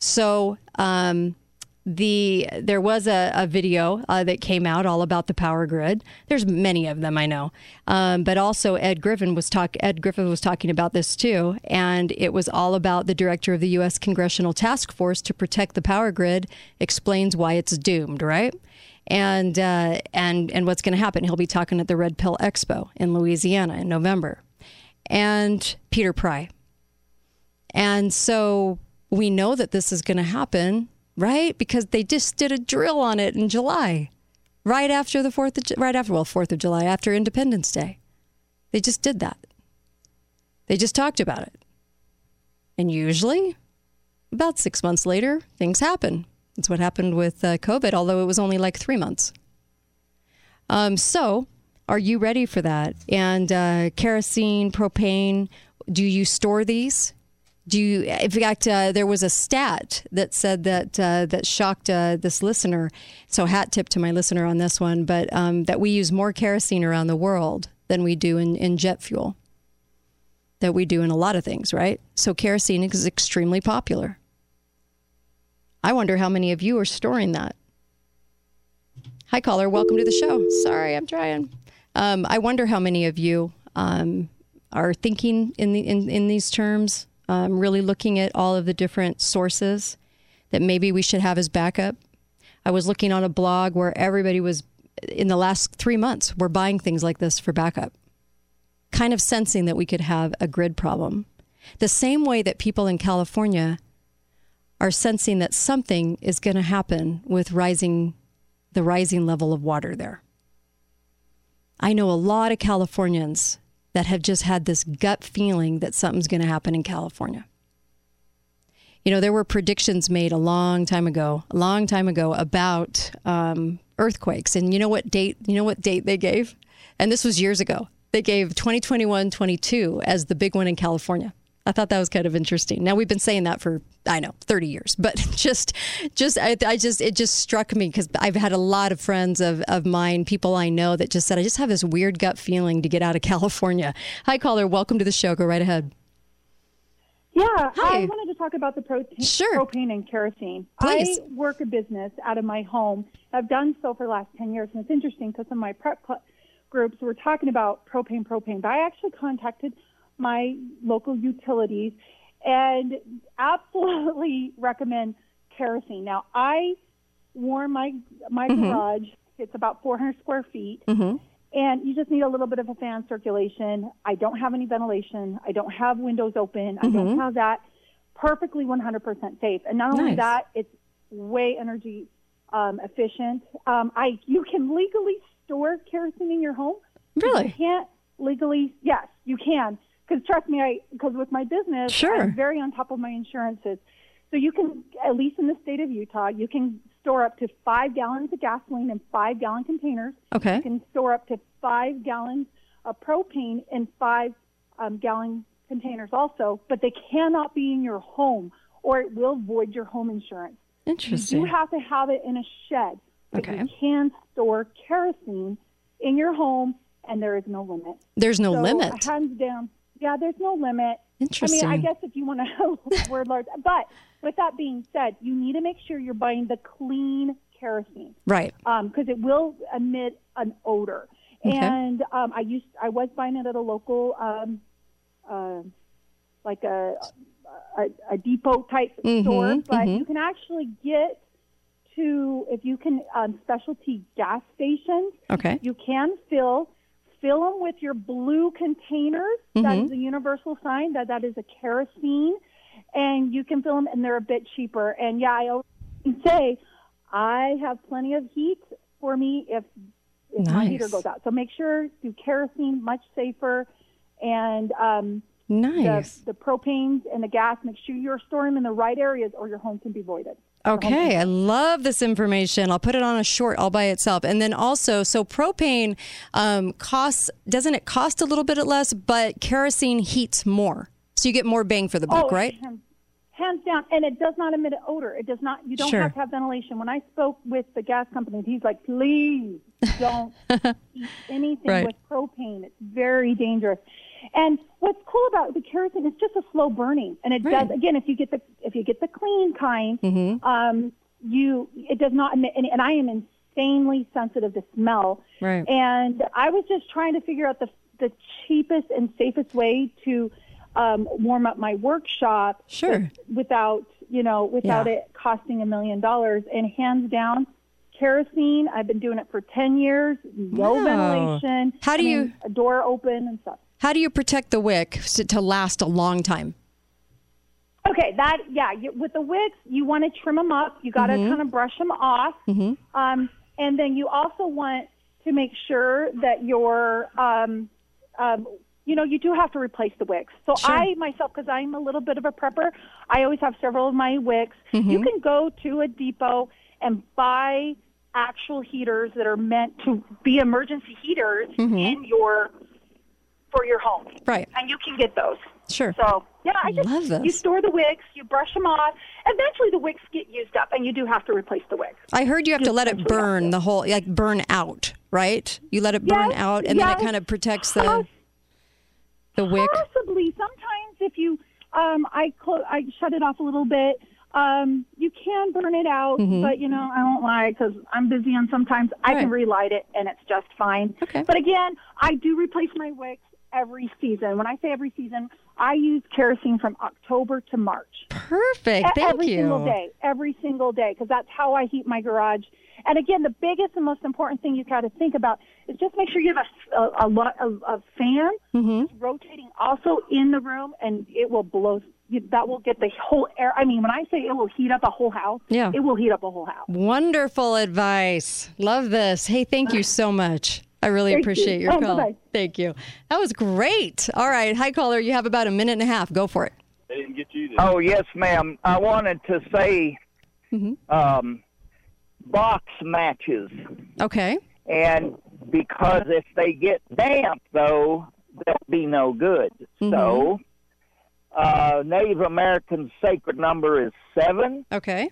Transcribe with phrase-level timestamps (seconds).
[0.00, 1.36] So, um,
[1.84, 6.04] the there was a, a video uh, that came out all about the power grid.
[6.28, 7.52] There's many of them, I know,
[7.86, 9.76] um, but also Ed Griffin was talk.
[9.80, 13.60] Ed Griffin was talking about this too, and it was all about the director of
[13.60, 13.98] the U.S.
[13.98, 16.46] Congressional Task Force to protect the power grid
[16.78, 18.54] explains why it's doomed, right?
[19.08, 21.24] And uh, and and what's going to happen?
[21.24, 24.42] He'll be talking at the Red Pill Expo in Louisiana in November
[25.06, 26.48] and Peter Pry.
[27.74, 28.78] And so
[29.10, 31.56] we know that this is going to happen, right?
[31.56, 34.10] Because they just did a drill on it in July,
[34.64, 37.98] right after the 4th of, right after, well, 4th of July, after Independence Day.
[38.72, 39.38] They just did that.
[40.66, 41.64] They just talked about it.
[42.78, 43.56] And usually,
[44.32, 46.26] about six months later, things happen.
[46.56, 49.32] That's what happened with uh, COVID, although it was only like three months.
[50.68, 51.46] Um, so
[51.88, 52.94] are you ready for that?
[53.08, 55.48] And uh, kerosene, propane,
[55.90, 57.12] do you store these?
[57.68, 61.88] Do you, in fact, uh, there was a stat that said that uh, that shocked
[61.88, 62.90] uh, this listener.
[63.28, 66.32] So, hat tip to my listener on this one, but um, that we use more
[66.32, 69.36] kerosene around the world than we do in, in jet fuel.
[70.58, 72.00] That we do in a lot of things, right?
[72.16, 74.18] So, kerosene is extremely popular.
[75.84, 77.54] I wonder how many of you are storing that.
[79.28, 79.68] Hi, caller.
[79.68, 80.48] Welcome to the show.
[80.64, 81.48] Sorry, I'm trying.
[81.94, 84.28] Um, I wonder how many of you um,
[84.72, 88.74] are thinking in, the, in, in these terms, um, really looking at all of the
[88.74, 89.96] different sources
[90.50, 91.96] that maybe we should have as backup.
[92.66, 94.64] I was looking on a blog where everybody was,
[95.08, 97.94] in the last three months, were buying things like this for backup,
[98.90, 101.24] kind of sensing that we could have a grid problem.
[101.78, 103.78] The same way that people in California
[104.78, 108.12] are sensing that something is going to happen with rising
[108.72, 110.22] the rising level of water there.
[111.80, 113.58] I know a lot of Californians
[113.92, 117.46] that have just had this gut feeling that something's going to happen in California.
[119.04, 123.10] You know, there were predictions made a long time ago, a long time ago about
[123.24, 124.54] um, earthquakes.
[124.54, 125.36] And you know what date?
[125.46, 126.54] You know what date they gave?
[126.98, 127.88] And this was years ago.
[128.12, 131.34] They gave 2021 22 as the big one in California.
[131.64, 132.82] I thought that was kind of interesting.
[132.82, 135.72] Now we've been saying that for I know 30 years, but just
[136.14, 139.40] just I, I just it just struck me because I've had a lot of friends
[139.40, 142.36] of of mine, people I know that just said I just have this weird gut
[142.38, 143.94] feeling to get out of California.
[144.26, 145.34] Hi caller, welcome to the show.
[145.36, 145.94] Go right ahead.
[147.34, 147.46] Yeah,
[147.76, 148.02] Hi.
[148.02, 149.58] I wanted to talk about the protein, Sure.
[149.64, 150.66] propane and kerosene.
[150.78, 151.18] Please.
[151.18, 153.06] I work a business out of my home.
[153.32, 155.98] I've done so for the last 10 years, and it's interesting because in my prep
[156.06, 156.22] cl-
[156.68, 159.72] groups were talking about propane, propane, but I actually contacted
[160.18, 161.92] my local utilities
[162.44, 162.94] and
[163.38, 165.14] absolutely recommend
[165.56, 166.04] kerosene.
[166.04, 166.74] Now, I
[167.34, 167.94] warm my
[168.30, 168.70] my Mhm.
[168.70, 169.08] garage.
[169.38, 170.82] It's about 400 square feet.
[170.86, 171.16] Mm-hmm.
[171.54, 173.90] And you just need a little bit of a fan circulation.
[174.04, 175.38] I don't have any ventilation.
[175.46, 176.78] I don't have windows open.
[176.80, 177.16] I don't Mhm.
[177.18, 177.60] have that.
[178.14, 179.60] Perfectly 100% safe.
[179.66, 180.16] And not only Nice.
[180.16, 180.74] that, it's
[181.10, 182.08] way energy
[182.54, 183.42] um, efficient.
[183.66, 186.76] Um, I you can legally store kerosene in your home.
[187.16, 187.46] Really?
[187.48, 187.88] You can't
[188.18, 188.74] legally.
[188.82, 189.78] Yes, you can.
[190.12, 192.20] Because trust me, I because with my business, Sure.
[192.22, 193.78] I'm very on top of my insurances.
[194.30, 197.48] So you can, at least in the state of Utah, you can store up to
[197.64, 200.14] five gallons of gasoline in five gallon containers.
[200.34, 200.56] Okay.
[200.56, 202.46] You can store up to five gallons
[202.84, 204.32] of propane in five
[204.78, 208.52] um, gallon containers also, but they cannot be in your home
[208.82, 210.56] or it will void your home insurance.
[210.86, 211.40] Interesting.
[211.40, 212.98] You have to have it in a shed.
[213.30, 213.58] But Okay.
[213.62, 215.56] you can store kerosene
[216.00, 216.74] in your home
[217.08, 217.96] and there is no limit.
[218.16, 219.04] There's no So, limit.
[219.04, 219.68] Hands down.
[220.02, 220.96] Yeah, there's no limit.
[221.20, 221.64] Interesting.
[221.64, 222.78] I mean, I guess if you want to
[223.08, 223.86] word large, but
[224.20, 228.52] with that being said, you need to make sure you're buying the clean kerosene Right.
[228.58, 231.06] because it will emit an odor.
[231.46, 231.56] Okay.
[231.56, 234.60] And um, I used I was buying it at a local um,
[235.30, 235.62] uh,
[236.44, 236.94] like a,
[237.78, 237.82] a
[238.14, 239.98] a depot type Mhm, store, but mhm.
[240.00, 241.20] you can actually get
[241.94, 245.12] to if you can um, specialty gas stations.
[245.30, 245.58] Okay.
[245.62, 246.70] You can fill
[247.22, 249.38] fill them with your blue containers.
[249.54, 249.86] That Mhm.
[249.86, 252.36] is a universal sign that that is a kerosene,
[252.94, 254.90] and you can fill them, and they're a bit cheaper.
[254.90, 256.58] And yeah, I always say
[257.10, 258.60] I have plenty of heat
[259.00, 259.64] for me if
[260.34, 261.22] if my heater goes out.
[261.24, 263.66] So make sure do kerosene much safer,
[264.20, 266.24] and um, Nice.
[266.24, 267.58] the, the propanes and the gas.
[267.62, 270.36] Make sure you're storing them in the right areas, or your home can be voided.
[270.64, 272.70] Okay, I love this information.
[272.70, 274.22] I'll put it on a short all by itself.
[274.24, 275.96] And then also, so propane
[276.34, 280.88] um, costs, doesn't it cost a little bit less, but kerosene heats more.
[281.16, 282.54] So you get more bang for the buck, oh, right?
[282.62, 282.78] Hands,
[283.32, 285.14] hands down, and it does not emit an odor.
[285.16, 285.58] It does not.
[285.66, 286.02] You don't Sure.
[286.02, 286.78] have to have ventilation.
[286.78, 289.58] When I spoke with the gas company, he's like, "Please
[289.98, 290.32] don't
[290.94, 291.86] eat anything Right.
[291.86, 292.64] with propane.
[292.64, 293.78] It's very dangerous."
[294.34, 297.68] And what's cool about the kerosene is just a slow burning, and it Right.
[297.68, 297.76] does.
[297.76, 300.44] Again, if you get the if you get the clean kind, Mhm.
[300.44, 300.92] um,
[301.24, 302.70] you it does not emit any.
[302.70, 305.20] And I am insanely sensitive to smell.
[305.40, 305.68] Right.
[305.68, 307.68] And I was just trying to figure out the
[307.98, 308.10] the
[308.46, 310.30] cheapest and safest way to
[310.74, 312.62] um, warm up my workshop.
[312.66, 313.10] Sure.
[313.32, 314.92] Without you know, without Yeah.
[314.94, 316.44] it costing a million dollars.
[316.52, 317.46] And hands down,
[317.98, 318.68] kerosene.
[318.68, 320.18] I've been doing it for ten years.
[320.36, 320.84] No Wow.
[320.84, 321.72] ventilation.
[321.82, 323.58] How do I you- mean, a door open and stuff?
[323.82, 326.54] How do you protect the wick to last a long time?
[327.90, 328.70] Okay, that yeah.
[328.70, 330.78] You, with the wicks, you want to trim them up.
[330.82, 331.28] You got to Mhm.
[331.30, 332.76] kind of brush them off, Mhm.
[332.94, 333.28] um,
[333.58, 334.88] and then you also want
[335.24, 337.68] to make sure that your, um,
[338.20, 338.46] um,
[338.84, 340.32] you know, you do have to replace the wicks.
[340.46, 340.70] So Sure.
[340.76, 342.70] I myself, because I'm a little bit of a prepper,
[343.10, 344.56] I always have several of my wicks.
[344.72, 344.92] Mhm.
[344.92, 347.74] You can go to a depot and buy
[348.14, 351.80] actual heaters that are meant to be emergency heaters Mhm.
[351.80, 352.50] in your
[353.52, 354.48] for your home, Right.
[354.56, 355.36] and you can get those.
[355.68, 355.94] Sure.
[356.00, 357.22] So yeah, I just Love this.
[357.24, 358.94] you store the wicks, you brush them off.
[359.26, 361.96] Eventually, the wicks get used up, and you do have to replace the wicks.
[362.12, 365.58] I heard you have to let it burn the whole, like burn out, right?
[365.70, 368.06] You let it burn Yes, out, and then it kind of protects the Poss-
[369.36, 369.70] the wick.
[369.72, 370.32] Possibly.
[370.36, 371.38] Sometimes, if you,
[371.72, 373.96] um, I clo- I shut it off a little bit.
[374.34, 376.40] Um, you can burn it out, Mhm.
[376.42, 379.84] but you know I won't lie because I'm busy, and sometimes I can relight it,
[379.94, 380.94] and it's just fine.
[381.02, 381.22] Okay.
[381.22, 383.22] But again, I do replace my wicks
[383.52, 384.38] every season.
[384.38, 385.28] When I say every season,
[385.58, 387.86] I use kerosene from October to March.
[388.08, 388.88] Perfect.
[388.94, 389.38] Thank every you.
[389.38, 392.42] Every single day, every single day, because that's how I heat my garage.
[392.84, 395.38] And again, the biggest and most important thing you've got to think about
[395.68, 396.44] is just make sure you have
[396.76, 398.98] a, a, a lot of a fan Mm-hmm.
[398.98, 401.80] rotating also in the room, and it will blow.
[402.30, 403.54] That will get the whole air.
[403.56, 405.70] I mean, when I say it will heat up a whole house, Yeah.
[405.72, 406.66] it will heat up a whole house.
[406.68, 408.50] Wonderful advice.
[408.58, 409.28] Love this.
[409.28, 410.62] Hey, thank you so much.
[410.82, 411.32] I really Thank you.
[411.32, 411.96] appreciate your Oh, call.
[411.96, 412.16] bye-bye.
[412.32, 412.74] Thank you.
[413.08, 414.08] That was great.
[414.14, 414.56] All right.
[414.56, 414.98] Hi, caller.
[414.98, 416.12] You have about a minute and a half.
[416.12, 416.52] Go for it.
[416.88, 417.50] They didn't get you.
[417.58, 418.58] Oh yes, ma'am.
[418.64, 419.96] I wanted to say
[420.90, 421.42] um,
[422.26, 423.50] box matches,
[424.00, 424.36] Okay.
[424.66, 425.14] and
[425.50, 428.06] because if they get damp, though,
[428.44, 429.50] they'll be no good.
[429.80, 430.38] So,
[431.36, 434.66] uh, Native American sacred number is seven.
[434.70, 435.08] Okay.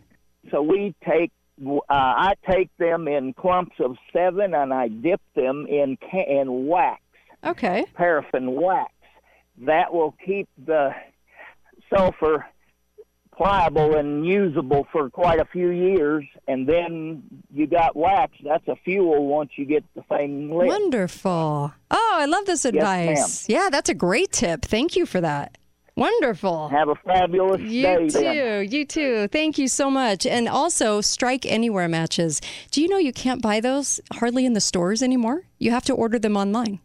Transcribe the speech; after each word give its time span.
So 0.51 0.61
we 0.63 0.95
take. 1.09 1.33
Uh, 1.65 1.83
I 1.91 2.35
take 2.49 2.71
them 2.79 3.07
in 3.09 3.35
clumps 3.35 3.77
of 3.81 3.97
seven, 4.13 4.55
and 4.55 4.73
I 4.73 4.89
dip 4.89 5.21
them 5.35 5.67
in 5.67 5.97
ca- 5.99 6.27
in 6.41 6.67
wax, 6.67 7.03
Okay. 7.45 7.85
paraffin 7.95 8.53
wax. 8.61 8.93
That 9.59 9.93
will 9.93 10.15
keep 10.25 10.49
the 10.65 10.95
sulfur 11.95 12.47
pliable 13.37 13.95
and 13.97 14.27
usable 14.27 14.87
for 14.93 15.09
quite 15.11 15.39
a 15.41 15.45
few 15.47 15.69
years, 15.71 16.25
and 16.47 16.67
then 16.67 17.23
you 17.53 17.67
got 17.67 17.97
wax. 17.97 18.33
That's 18.45 18.67
a 18.69 18.77
fuel 18.77 19.27
once 19.27 19.51
you 19.57 19.65
get 19.65 19.85
the 19.95 20.03
thing 20.03 20.51
lit. 20.55 20.67
Wonderful. 20.69 21.73
Oh, 21.91 22.17
I 22.19 22.27
love 22.27 22.45
this 22.47 22.65
advice. 22.65 23.49
yeah, 23.49 23.69
that's 23.71 23.89
a 23.89 23.95
great 23.95 24.33
tip. 24.33 24.63
Thank 24.63 24.95
you 24.97 25.07
for 25.07 25.21
that. 25.21 25.57
Wonderful. 25.97 26.69
Have 26.69 26.89
a 26.89 26.95
fabulous 26.95 27.61
You 27.61 27.83
day. 27.83 28.09
too. 28.09 28.21
then. 28.21 28.71
You 28.71 28.85
too. 28.87 29.29
Thank 29.29 29.59
you 29.59 29.69
so 29.69 29.91
much. 29.91 30.25
And 30.27 30.49
also, 30.49 31.01
Strike 31.01 31.45
Anywhere 31.45 31.89
matches. 31.89 32.41
Do 32.71 32.81
you 32.81 32.89
know 32.89 32.97
you 32.99 33.13
can't 33.13 33.43
buy 33.43 33.61
those 33.61 34.01
hardly 34.15 34.47
in 34.47 34.53
the 34.55 34.61
stores 34.61 35.03
anymore? 35.03 35.43
You 35.59 35.71
have 35.73 35.85
to 35.85 35.93
order 35.95 36.19
them 36.19 36.37
online. 36.37 36.81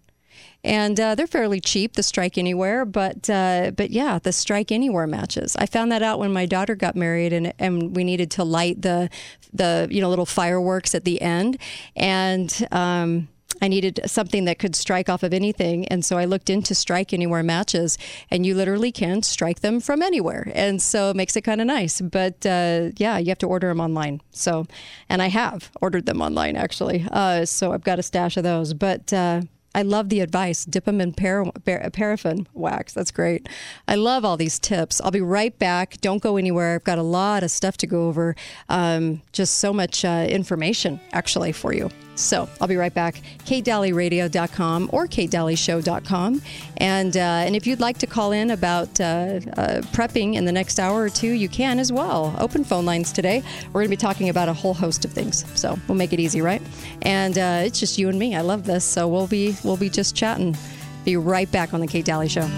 And 0.64 1.00
uh, 1.00 1.14
they're 1.14 1.28
fairly 1.28 1.60
cheap, 1.60 1.94
the 1.94 2.02
Strike 2.02 2.40
Anywhere, 2.40 2.86
but 2.86 3.30
uh, 3.30 3.72
but 3.78 3.92
yeah, 3.92 4.18
the 4.18 4.32
Strike 4.34 4.72
Anywhere 4.72 5.06
matches. 5.06 5.56
I 5.58 5.68
found 5.68 5.92
that 5.92 6.02
out 6.02 6.18
when 6.18 6.34
my 6.34 6.48
daughter 6.48 6.74
got 6.76 6.96
married, 6.96 7.34
and 7.34 7.54
and 7.60 7.96
we 7.96 8.04
needed 8.04 8.32
to 8.32 8.44
light 8.44 8.82
the 8.82 9.12
the 9.54 9.88
you 9.92 10.02
know 10.02 10.10
little 10.10 10.26
fireworks 10.26 10.96
at 10.96 11.06
the 11.06 11.22
end, 11.22 11.60
and 11.96 12.68
um, 12.72 13.28
I 13.66 13.68
needed 13.68 14.00
something 14.06 14.46
that 14.46 14.60
could 14.60 14.76
strike 14.76 15.10
off 15.10 15.24
of 15.24 15.34
anything. 15.34 15.88
And 15.88 16.06
so 16.06 16.20
I 16.20 16.26
looked 16.26 16.52
into 16.52 16.76
Strike 16.76 17.14
Anywhere 17.14 17.42
matches, 17.42 17.98
and 18.30 18.46
you 18.46 18.54
literally 18.54 18.92
can 18.92 19.24
strike 19.24 19.62
them 19.62 19.80
from 19.80 20.04
anywhere. 20.04 20.52
And 20.54 20.80
so 20.80 21.10
it 21.10 21.16
makes 21.16 21.36
it 21.36 21.42
kind 21.42 21.60
of 21.62 21.66
nice. 21.66 22.00
But 22.00 22.46
uh, 22.46 22.92
yeah, 22.98 23.18
you 23.18 23.30
have 23.30 23.40
to 23.40 23.48
order 23.48 23.70
them 23.70 23.80
online. 23.80 24.22
So, 24.30 24.68
and 25.10 25.20
I 25.24 25.30
have 25.30 25.72
ordered 25.82 26.06
them 26.06 26.22
online 26.22 26.56
actually. 26.56 27.08
Uh, 27.12 27.46
so 27.46 27.72
I've 27.72 27.84
got 27.84 27.98
a 27.98 28.04
stash 28.04 28.38
of 28.38 28.44
those. 28.44 28.76
But 28.76 29.12
uh, 29.12 29.42
I 29.74 29.82
love 29.82 30.10
the 30.10 30.20
advice. 30.20 30.64
Dip 30.64 30.86
them 30.86 31.02
in 31.02 31.14
par- 31.14 31.52
par- 31.66 31.90
paraffin 31.92 32.48
wax. 32.54 32.94
That's 32.94 33.12
great. 33.12 33.50
I 33.88 33.96
love 33.96 34.24
all 34.24 34.38
these 34.38 34.60
tips. 34.60 35.02
I'll 35.02 35.10
be 35.10 35.22
right 35.22 35.58
back. 35.58 36.00
Don't 36.02 36.22
go 36.22 36.38
anywhere. 36.38 36.76
I've 36.76 36.84
got 36.84 37.00
a 37.00 37.04
lot 37.04 37.42
of 37.44 37.50
stuff 37.50 37.78
to 37.78 37.88
go 37.88 38.08
over. 38.08 38.36
Um, 38.70 39.24
just 39.32 39.58
so 39.58 39.74
much 39.74 40.06
uh, 40.06 40.28
information, 40.30 41.00
actually, 41.14 41.52
for 41.52 41.74
you. 41.74 41.90
So 42.16 42.50
I'll 42.60 42.68
be 42.68 42.78
right 42.78 42.94
back. 42.94 43.22
KateDalleyRadio.com 43.46 44.90
or 44.92 45.08
KateDalleyShow.com. 45.08 46.42
And, 46.78 47.18
uh, 47.18 47.20
and 47.20 47.56
if 47.56 47.68
you'd 47.68 47.80
like 47.80 47.98
to 48.00 48.08
call 48.08 48.32
in 48.32 48.52
about 48.52 49.00
uh, 49.00 49.04
uh, 49.04 49.82
prepping 49.92 50.36
in 50.36 50.46
the 50.46 50.52
next 50.52 50.80
hour 50.80 51.02
or 51.02 51.10
two, 51.10 51.32
you 51.32 51.50
can 51.50 51.80
as 51.80 51.92
well. 51.92 52.36
Open 52.40 52.64
phone 52.64 52.86
lines 52.86 53.12
today. 53.12 53.44
We're 53.68 53.82
going 53.82 53.88
to 53.88 53.90
be 53.90 53.98
talking 53.98 54.30
about 54.30 54.50
a 54.50 54.54
whole 54.54 54.74
host 54.74 55.06
of 55.06 55.12
things. 55.12 55.46
So 55.60 55.78
we'll 55.88 55.98
make 55.98 56.14
it 56.14 56.20
easy, 56.20 56.42
right? 56.42 56.62
And 57.02 57.38
uh, 57.38 57.62
it's 57.64 57.80
just 57.80 57.98
you 57.98 58.10
and 58.10 58.18
me. 58.18 58.36
I 58.36 58.42
love 58.42 58.66
this. 58.66 58.86
So 58.86 59.08
we'll 59.08 59.28
be 59.28 59.56
we'll 59.64 59.78
be 59.78 59.90
just 59.90 60.16
chatting. 60.16 60.56
Be 61.04 61.18
right 61.18 61.52
back 61.52 61.74
on 61.74 61.80
the 61.80 61.88
Kate 61.88 62.06
Dalley 62.06 62.28
Show. 62.28 62.50